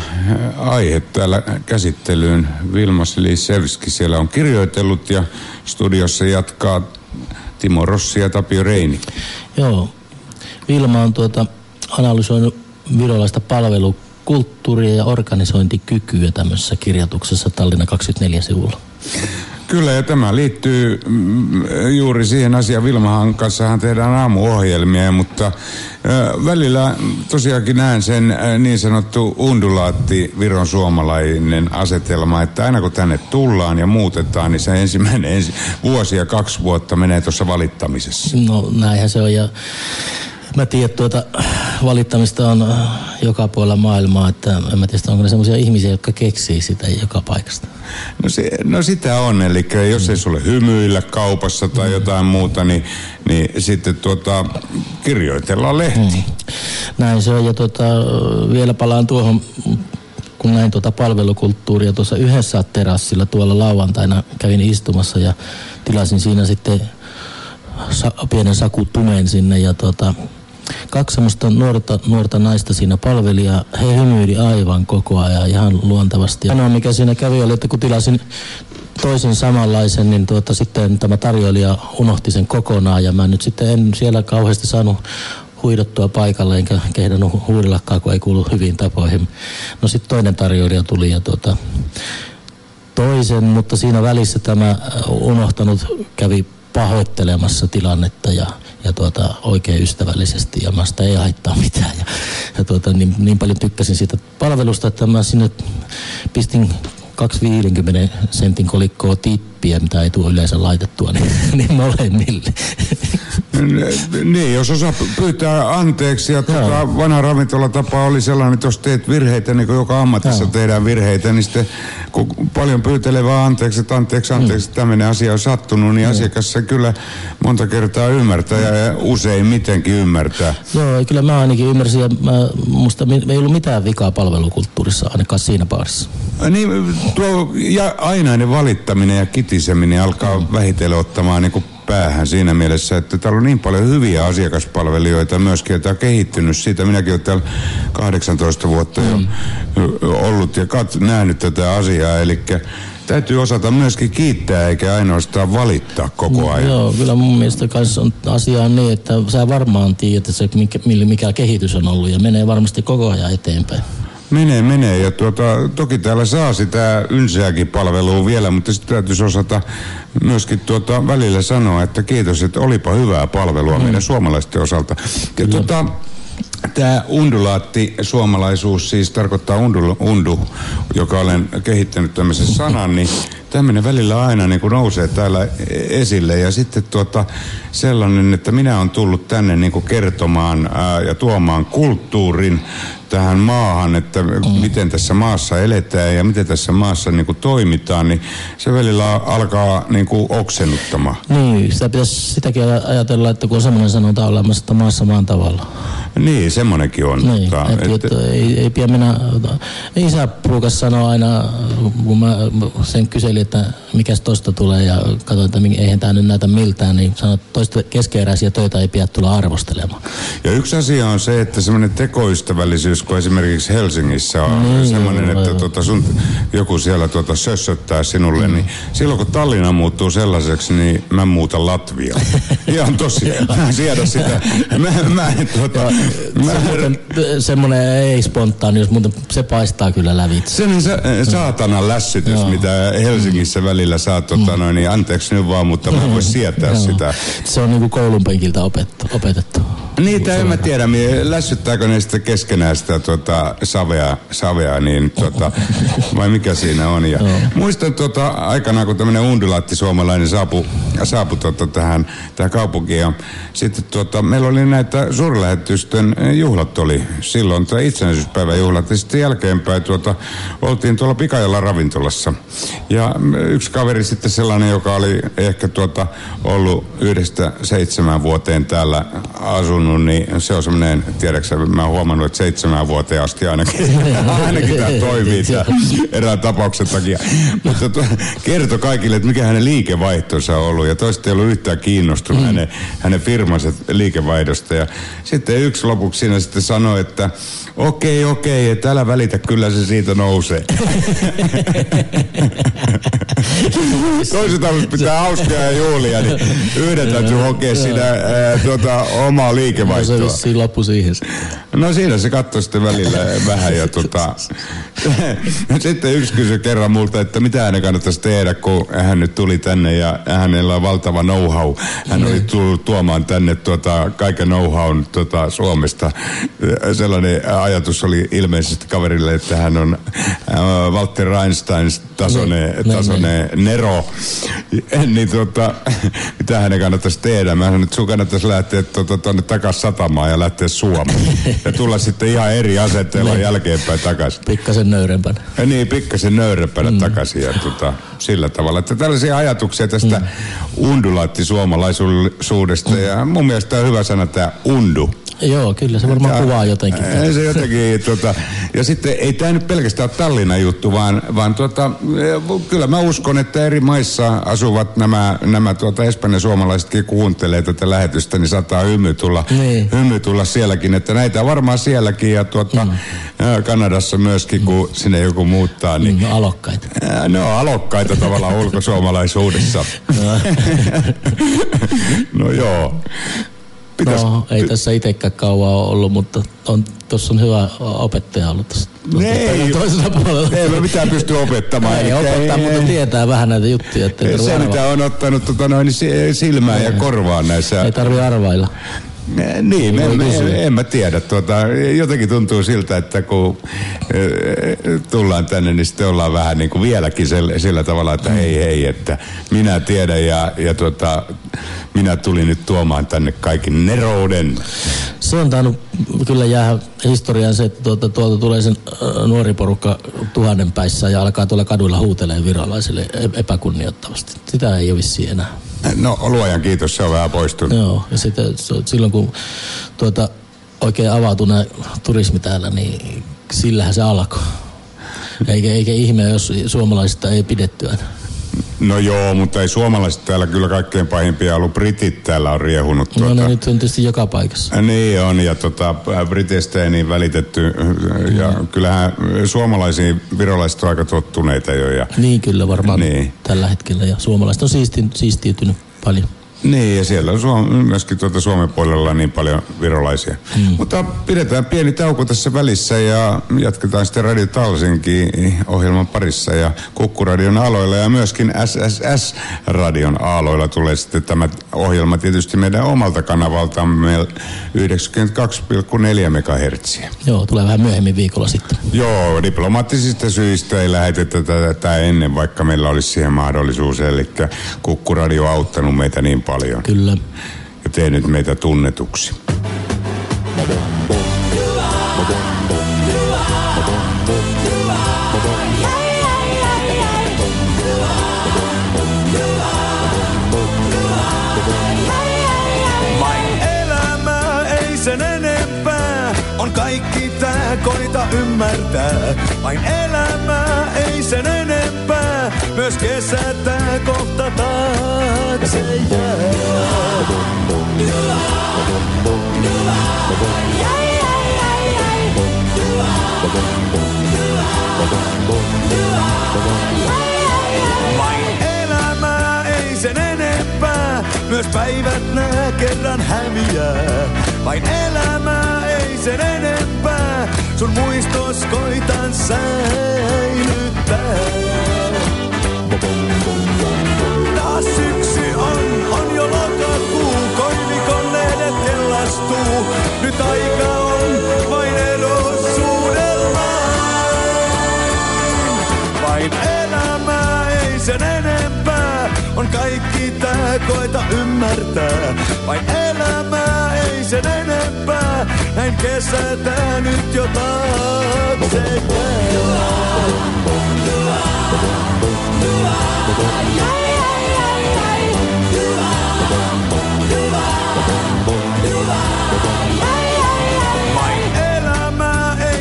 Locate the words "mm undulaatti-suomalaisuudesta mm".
350.19-353.03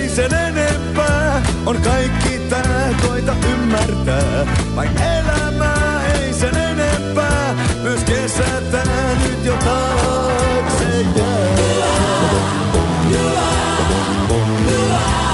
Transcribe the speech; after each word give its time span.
ei 0.06 0.10
sen 0.10 0.34
enempää. 0.34 1.41
On 1.66 1.82
kaikki 1.82 2.39
tää, 2.50 2.89
koita 3.08 3.36
ymmärtää. 3.54 4.46
Vain 4.76 4.89
elämää, 5.02 6.02
ei 6.14 6.34
sen 6.34 6.58
enempää. 6.58 7.56
Myös 7.84 8.04
kesä 8.04 8.62
tää 8.72 9.16
nyt 9.24 9.46
jo 9.46 9.58
taakse 9.58 11.02
jää. 11.18 11.34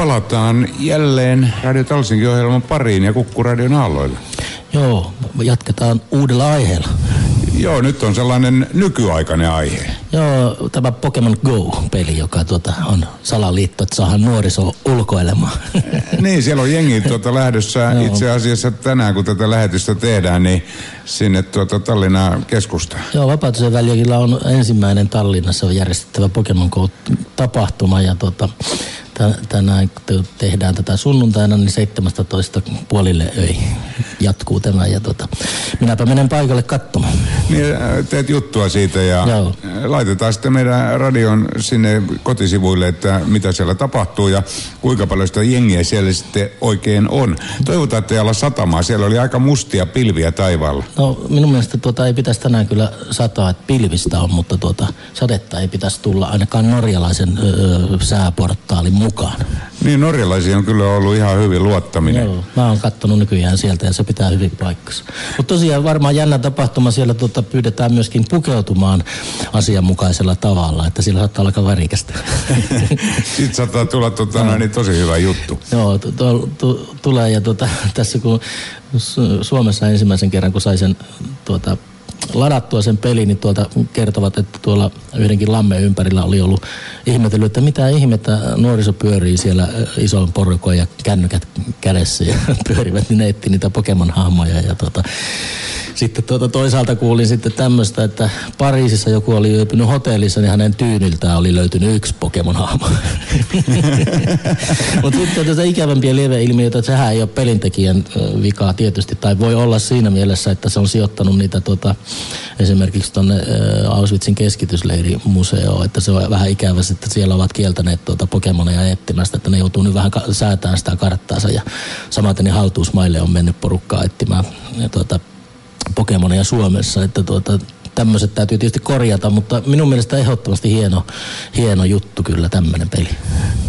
Palataan 0.00 0.68
jälleen 0.78 1.54
Radio 1.62 1.84
Talsinkin 1.84 2.28
ohjelman 2.28 2.62
pariin 2.62 3.04
ja 3.04 3.12
Kukkuradion 3.12 3.74
aalloille. 3.74 4.18
Joo, 4.72 5.12
jatketaan 5.42 6.00
uudella 6.10 6.52
aiheella. 6.52 6.88
Joo, 7.58 7.80
nyt 7.80 8.02
on 8.02 8.14
sellainen 8.14 8.66
nykyaikainen 8.74 9.50
aihe. 9.50 9.90
Joo, 10.12 10.68
tämä 10.72 10.92
Pokemon 10.92 11.36
Go-peli, 11.44 12.18
joka 12.18 12.44
tuota 12.44 12.72
on 12.86 13.06
salaliitto, 13.22 13.82
että 13.82 13.96
saadaan 13.96 14.20
nuoriso 14.20 14.74
ulkoilemaan. 14.84 15.58
niin, 16.20 16.42
siellä 16.42 16.62
on 16.62 16.72
jengi 16.72 17.00
tuota 17.00 17.34
lähdössä 17.34 17.80
Joo. 17.80 18.06
itse 18.06 18.30
asiassa 18.30 18.70
tänään, 18.70 19.14
kun 19.14 19.24
tätä 19.24 19.50
lähetystä 19.50 19.94
tehdään, 19.94 20.42
niin 20.42 20.62
sinne 21.04 21.42
tuota 21.42 21.80
Tallinnan 21.80 22.44
keskustaan. 22.44 23.02
Joo, 23.14 23.26
Vapautusen 23.26 23.72
väliäkillä 23.72 24.18
on 24.18 24.40
ensimmäinen 24.46 25.08
Tallinnassa 25.08 25.72
järjestettävä 25.72 26.28
Pokemon 26.28 26.68
Go-tapahtuma 26.70 28.02
ja 28.02 28.14
tuota, 28.14 28.48
tänään 29.48 29.90
te- 30.06 30.24
tehdään 30.38 30.74
tätä 30.74 30.96
sunnuntaina, 30.96 31.56
niin 31.56 31.70
17 31.70 32.62
puolille 32.88 33.32
öi 33.38 33.56
jatkuu 34.20 34.60
tämä. 34.60 34.86
Ja 34.86 35.00
tota, 35.00 35.28
minäpä 35.80 36.06
menen 36.06 36.28
paikalle 36.28 36.62
katsomaan. 36.62 37.12
Niin 37.50 37.64
teet 38.10 38.28
juttua 38.28 38.68
siitä 38.68 39.02
ja 39.02 39.26
Joo. 39.28 39.54
laitetaan 39.84 40.32
sitten 40.32 40.52
meidän 40.52 41.00
radion 41.00 41.48
sinne 41.58 42.02
kotisivuille, 42.22 42.88
että 42.88 43.20
mitä 43.26 43.52
siellä 43.52 43.74
tapahtuu 43.74 44.28
ja 44.28 44.42
kuinka 44.80 45.06
paljon 45.06 45.28
sitä 45.28 45.42
jengiä 45.42 45.84
siellä 45.84 46.12
sitten 46.12 46.50
oikein 46.60 47.08
on. 47.08 47.36
Toivotaan, 47.64 48.00
että 48.00 48.14
ei 48.14 48.20
olla 48.20 48.32
satamaa. 48.32 48.82
Siellä 48.82 49.06
oli 49.06 49.18
aika 49.18 49.38
mustia 49.38 49.86
pilviä 49.86 50.32
taivaalla. 50.32 50.84
No 50.98 51.20
minun 51.28 51.50
mielestä 51.50 51.78
tuota 51.78 52.06
ei 52.06 52.14
pitäisi 52.14 52.40
tänään 52.40 52.66
kyllä 52.68 52.92
sataa, 53.10 53.50
että 53.50 53.62
pilvistä 53.66 54.20
on, 54.20 54.30
mutta 54.34 54.56
tuota, 54.58 54.86
sadetta 55.14 55.60
ei 55.60 55.68
pitäisi 55.68 56.00
tulla 56.02 56.26
ainakaan 56.26 56.70
norjalaisen 56.70 57.38
öö, 57.38 57.98
sääportaalin 58.00 58.92
mukaan. 58.92 59.09
Niin 59.84 60.00
norjalaisia 60.00 60.56
on 60.56 60.64
kyllä 60.64 60.84
ollut 60.84 61.16
ihan 61.16 61.38
hyvin 61.38 61.62
luottaminen. 61.62 62.24
Joo, 62.24 62.44
mä 62.56 62.68
oon 62.68 62.80
kattonut 62.80 63.18
nykyään 63.18 63.58
sieltä 63.58 63.86
ja 63.86 63.92
se 63.92 64.04
pitää 64.04 64.28
hyvin 64.28 64.50
paikkansa. 64.50 65.04
Mutta 65.36 65.54
tosiaan 65.54 65.84
varmaan 65.84 66.16
jännä 66.16 66.38
tapahtuma 66.38 66.90
siellä 66.90 67.14
tuota, 67.14 67.42
pyydetään 67.42 67.94
myöskin 67.94 68.24
pukeutumaan 68.30 69.04
asianmukaisella 69.52 70.36
tavalla, 70.36 70.86
että 70.86 71.02
sillä 71.02 71.20
saattaa 71.20 71.42
olla 71.42 71.48
aika 71.48 71.64
värikästä. 71.64 72.14
Sitten 73.36 73.54
saattaa 73.54 73.84
tulla 73.84 74.10
tota, 74.10 74.44
no. 74.44 74.58
niin 74.58 74.70
tosi 74.70 74.96
hyvä 74.96 75.16
juttu. 75.16 75.60
Joo, 75.72 75.98
tu- 75.98 76.12
tu- 76.12 76.50
tu- 76.58 76.96
tulee 77.02 77.30
ja 77.30 77.40
tuota, 77.40 77.68
tässä 77.94 78.18
kun 78.18 78.40
Su- 78.96 79.44
Suomessa 79.44 79.88
ensimmäisen 79.88 80.30
kerran, 80.30 80.52
kun 80.52 80.60
sai 80.60 80.78
sen 80.78 80.96
tuota, 81.44 81.76
ladattua 82.34 82.82
sen 82.82 82.96
pelin, 82.96 83.28
niin 83.28 83.38
tuolta 83.38 83.66
kertovat, 83.92 84.38
että 84.38 84.58
tuolla 84.62 84.90
yhdenkin 85.16 85.52
lammen 85.52 85.82
ympärillä 85.82 86.24
oli 86.24 86.40
ollut 86.40 86.62
ihmetellyt, 87.06 87.46
että 87.46 87.60
mitä 87.60 87.88
ihmettä 87.88 88.38
nuoriso 88.56 88.92
pyörii 88.92 89.36
siellä 89.36 89.68
ö, 89.78 89.86
ison 89.96 90.32
porukoin 90.32 90.78
ja 90.78 90.86
kännykät 91.04 91.48
kädessä 91.80 92.24
ja 92.24 92.34
pyörivät, 92.68 93.10
niin 93.10 93.18
ne 93.18 93.28
etti 93.28 93.50
niitä 93.50 93.70
Pokemon-hahmoja 93.70 94.60
ja 94.66 94.74
tuota, 94.74 95.02
sitten 95.94 96.24
tuota 96.24 96.48
toisaalta 96.48 96.96
kuulin 96.96 97.26
sitten 97.26 97.52
tämmöistä, 97.52 98.04
että 98.04 98.30
Pariisissa 98.58 99.10
joku 99.10 99.32
oli 99.32 99.50
yöpynyt 99.50 99.88
hotellissa, 99.88 100.40
niin 100.40 100.50
hänen 100.50 100.74
tyyniltään 100.74 101.38
oli 101.38 101.54
löytynyt 101.54 101.96
yksi 101.96 102.14
Pokemon-hahmo. 102.20 102.86
Mutta 105.02 105.18
sitten 105.18 105.46
tässä 105.46 105.62
ikävämpiä 105.62 106.16
lieveilmiöitä, 106.16 106.78
että 106.78 106.92
sehän 106.92 107.12
ei 107.12 107.22
ole 107.22 107.26
pelintekijän 107.26 108.04
vikaa 108.42 108.72
tietysti, 108.72 109.14
tai 109.14 109.38
voi 109.38 109.54
olla 109.54 109.78
siinä 109.78 110.10
mielessä, 110.10 110.50
että 110.50 110.68
se 110.68 110.80
on 110.80 110.88
sijoittanut 110.88 111.38
niitä 111.38 111.60
tota, 111.60 111.94
esimerkiksi 112.58 113.12
tuonne 113.12 113.34
Auschwitzin 113.88 114.34
keskitysleirimuseoon, 114.34 115.84
että 115.84 116.00
se 116.00 116.10
on 116.10 116.30
vähän 116.30 116.50
ikävä, 116.50 116.80
että 116.90 117.10
siellä 117.10 117.34
ovat 117.34 117.52
kieltäneet 117.52 118.04
tuota 118.04 118.26
Pokemoneja 118.26 118.90
etsimästä, 118.90 119.36
että 119.36 119.50
ne 119.50 119.58
joutuu 119.58 119.82
nyt 119.82 119.94
vähän 119.94 120.10
säätämään 120.32 120.78
sitä 120.78 120.96
karttaansa, 120.96 121.48
ja 121.48 121.62
samaten 122.10 122.44
niin 122.44 122.54
haltuusmaille 122.54 123.20
on 123.20 123.30
mennyt 123.30 123.60
porukkaa 123.60 124.04
etsimään 124.04 124.44
ja 124.78 124.88
tuota, 124.88 125.20
Pokemoneja 125.94 126.44
Suomessa, 126.44 127.04
että 127.04 127.22
tuota, 127.22 127.58
tämmöiset 127.94 128.34
täytyy 128.34 128.58
tietysti 128.58 128.80
korjata, 128.80 129.30
mutta 129.30 129.62
minun 129.66 129.88
mielestä 129.88 130.18
ehdottomasti 130.18 130.70
hieno, 130.70 131.06
hieno 131.56 131.84
juttu 131.84 132.22
kyllä 132.22 132.48
tämmöinen 132.48 132.88
peli. 132.88 133.08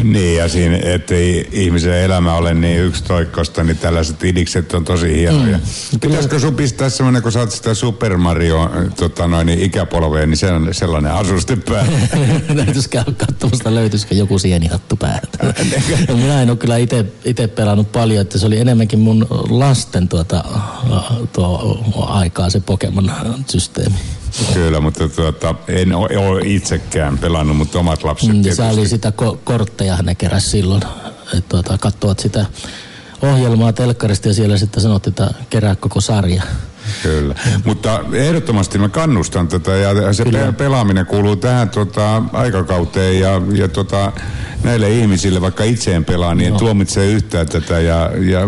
Niin 0.04 0.38
ja 0.38 0.50
siinä, 0.50 0.80
ettei 0.84 1.50
ihmisen 1.52 1.94
elämä 1.94 2.34
ole 2.34 2.54
niin 2.54 2.80
yksitoikkoista, 2.80 3.64
niin 3.64 3.78
tällaiset 3.78 4.24
idikset 4.24 4.74
on 4.74 4.84
tosi 4.84 5.16
hienoja. 5.16 5.58
Mm. 5.58 6.00
Pitäisikö 6.00 6.40
sun 6.40 6.56
pistää 6.56 6.90
semmoinen, 6.90 7.22
kun 7.22 7.32
sä 7.32 7.40
oot 7.40 7.52
sitä 7.52 7.74
Super 7.74 8.18
Mario 8.18 8.72
tota 8.96 9.28
noin, 9.28 9.48
niin 9.48 9.60
ikäpolveen, 9.60 10.30
niin 10.30 10.38
sen, 10.38 10.68
sellainen 10.72 11.12
asuste 11.12 11.56
päälle. 11.56 12.00
Täytyisi 12.66 12.90
käydä 12.90 13.12
katsomassa, 13.18 13.76
löytyisikö 13.76 14.16
joku 14.16 14.40
sienihattu 14.40 14.98
päähän. 14.98 15.22
No, 16.08 16.18
minä 16.18 16.42
en 16.42 16.50
ole 16.50 16.58
kyllä 16.58 16.78
itse 17.26 17.48
pelannut 17.56 17.92
paljon, 17.92 18.22
että 18.22 18.40
se 18.40 18.46
oli 18.46 18.58
enemmänkin 18.58 19.00
mun 19.00 19.28
lasten 19.50 20.08
tuota, 20.08 20.44
tuo 21.34 22.06
aikaa 22.10 22.50
se 22.50 22.60
Pokemon-systeemi. 22.60 23.96
Kyllä, 24.54 24.80
mutta 24.80 25.10
tuota, 25.10 25.56
en 25.68 25.96
ole, 25.96 26.42
itsekään 26.44 27.18
pelannut, 27.18 27.58
mutta 27.58 27.80
omat 27.80 28.04
lapset 28.04 28.30
Mm, 28.30 28.42
tietysti. 28.42 28.64
se 28.64 28.70
oli 28.70 28.88
sitä 28.88 29.14
ko- 29.22 29.38
kortteja 29.44 29.98
ne 30.04 30.16
keräs 30.16 30.52
silloin, 30.52 30.82
että 31.34 31.50
tuota, 31.50 31.78
katsovat 31.78 32.20
sitä 32.20 32.46
ohjelmaa 33.22 33.74
telkkarista 33.74 34.28
ja 34.28 34.34
siellä 34.34 34.58
sitten 34.58 34.84
sanottiin, 34.84 35.12
että 35.12 35.34
kerää 35.50 35.76
koko 35.76 36.02
sarja. 36.02 36.44
Kyllä, 37.04 37.36
mutta 37.66 38.00
ehdottomasti 38.14 38.78
mä 38.78 38.90
kannustan 38.90 39.48
tätä 39.48 39.72
ja 39.72 40.14
se 40.14 40.24
pe- 40.26 40.54
pelaaminen 40.58 41.06
kuuluu 41.06 41.36
tähän 41.36 41.70
tota, 41.70 42.24
aikakauteen 42.34 43.20
ja, 43.20 43.42
ja 43.54 43.68
tota, 43.68 44.12
näille 44.64 44.90
ihmisille, 44.90 45.42
vaikka 45.42 45.64
itse 45.64 45.96
en 45.96 46.06
pelaa, 46.06 46.36
niin 46.36 46.54
no. 46.54 46.60
tuomitsee 46.60 47.08
yhtään 47.08 47.48
tätä 47.48 47.80
ja, 47.80 48.12
ja 48.20 48.40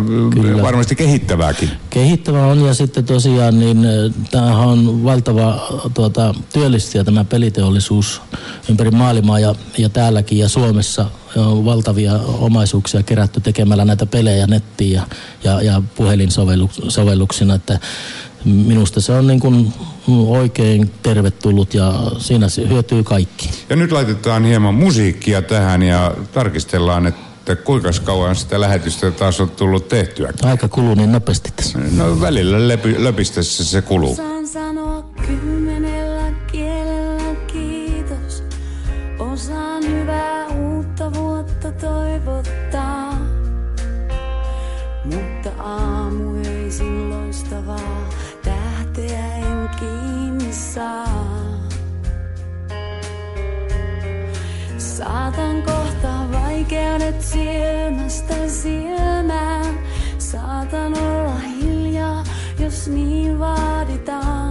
varmasti 0.61 0.95
kehittävääkin. 0.95 1.69
Kehittävä 1.89 2.45
on 2.45 2.65
ja 2.65 2.73
sitten 2.73 3.05
tosiaan 3.05 3.59
niin 3.59 3.85
äh, 3.85 4.25
tämähän 4.31 4.67
on 4.67 5.03
valtava 5.03 5.67
tuota, 5.93 6.35
työllistäjä 6.53 7.03
tämä 7.03 7.23
peliteollisuus 7.23 8.21
ympäri 8.69 8.91
maailmaa 8.91 9.39
ja, 9.39 9.55
ja 9.77 9.89
täälläkin 9.89 10.37
ja 10.37 10.49
Suomessa 10.49 11.05
on 11.35 11.65
valtavia 11.65 12.13
omaisuuksia 12.39 13.03
kerätty 13.03 13.41
tekemällä 13.41 13.85
näitä 13.85 14.05
pelejä 14.05 14.47
nettiin 14.47 14.91
ja, 14.91 15.07
ja, 15.43 15.61
ja 15.61 15.81
puhelinsovelluksina, 15.95 17.55
että 17.55 17.79
minusta 18.45 19.01
se 19.01 19.11
on 19.11 19.27
niin 19.27 19.39
kuin 19.39 19.73
oikein 20.27 20.91
tervetullut 21.03 21.73
ja 21.73 21.93
siinä 22.17 22.49
se 22.49 22.69
hyötyy 22.69 23.03
kaikki. 23.03 23.49
Ja 23.69 23.75
nyt 23.75 23.91
laitetaan 23.91 24.45
hieman 24.45 24.73
musiikkia 24.73 25.41
tähän 25.41 25.83
ja 25.83 26.15
tarkistellaan, 26.33 27.07
että 27.07 27.55
kuinka 27.55 27.89
kauan 28.03 28.35
sitä 28.35 28.61
lähetystä 28.61 29.11
taas 29.11 29.39
on 29.39 29.49
tullut 29.49 29.87
tehtyä. 29.87 30.33
Aika 30.43 30.67
kuluu 30.67 30.95
niin 30.95 31.11
nopeasti 31.11 31.53
tässä. 31.55 31.79
No 31.95 32.21
välillä 32.21 32.57
löpistessä 32.97 33.65
se 33.65 33.81
kuluu. 33.81 34.15
Sanoa 34.53 34.82
silmästä 57.23 58.47
silmään. 58.47 59.79
Saatan 60.17 60.97
olla 60.97 61.39
hiljaa, 61.39 62.23
jos 62.59 62.87
niin 62.87 63.39
vaaditaan. 63.39 64.42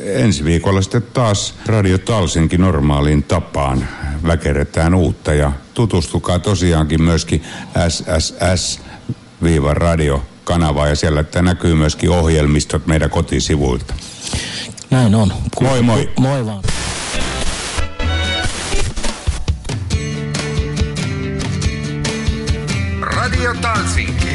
ensi 0.04 0.44
viikolla 0.44 0.82
sitten 0.82 1.02
taas 1.02 1.54
Radio 1.66 1.98
Talsinkin 1.98 2.60
normaaliin 2.60 3.22
tapaan 3.22 3.88
väkeretään 4.26 4.94
uutta 4.94 5.34
ja 5.34 5.52
tutustukaa 5.74 6.38
tosiaankin 6.38 7.02
myöskin 7.02 7.42
SSS-radio 7.88 8.82
kanavaa 10.50 10.88
ja 10.88 10.96
siellä 10.96 11.20
että 11.20 11.42
näkyy 11.42 11.74
myöskin 11.74 12.10
ohjelmistot 12.10 12.86
meidän 12.86 13.10
kotisivuilta. 13.10 13.94
Näin 14.90 15.14
on. 15.14 15.32
Moi, 15.60 15.82
moi. 15.82 16.10
Moi 16.20 16.46
vaan. 16.46 16.62
Radio 23.00 23.54
Talsinki. 23.60 24.28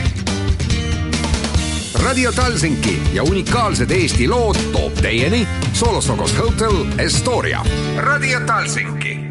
Radio 1.94 2.32
Talsinki 2.32 3.02
ja 3.14 3.24
unikaalsed 3.24 3.92
Eesti 3.92 4.28
lood 4.28 4.56
toob 4.72 4.94
teieni 4.94 5.48
Solostokos 5.74 6.38
Hotel 6.38 6.86
Estoria. 6.98 7.66
Radio 7.98 8.40
Talsinki 8.40 9.25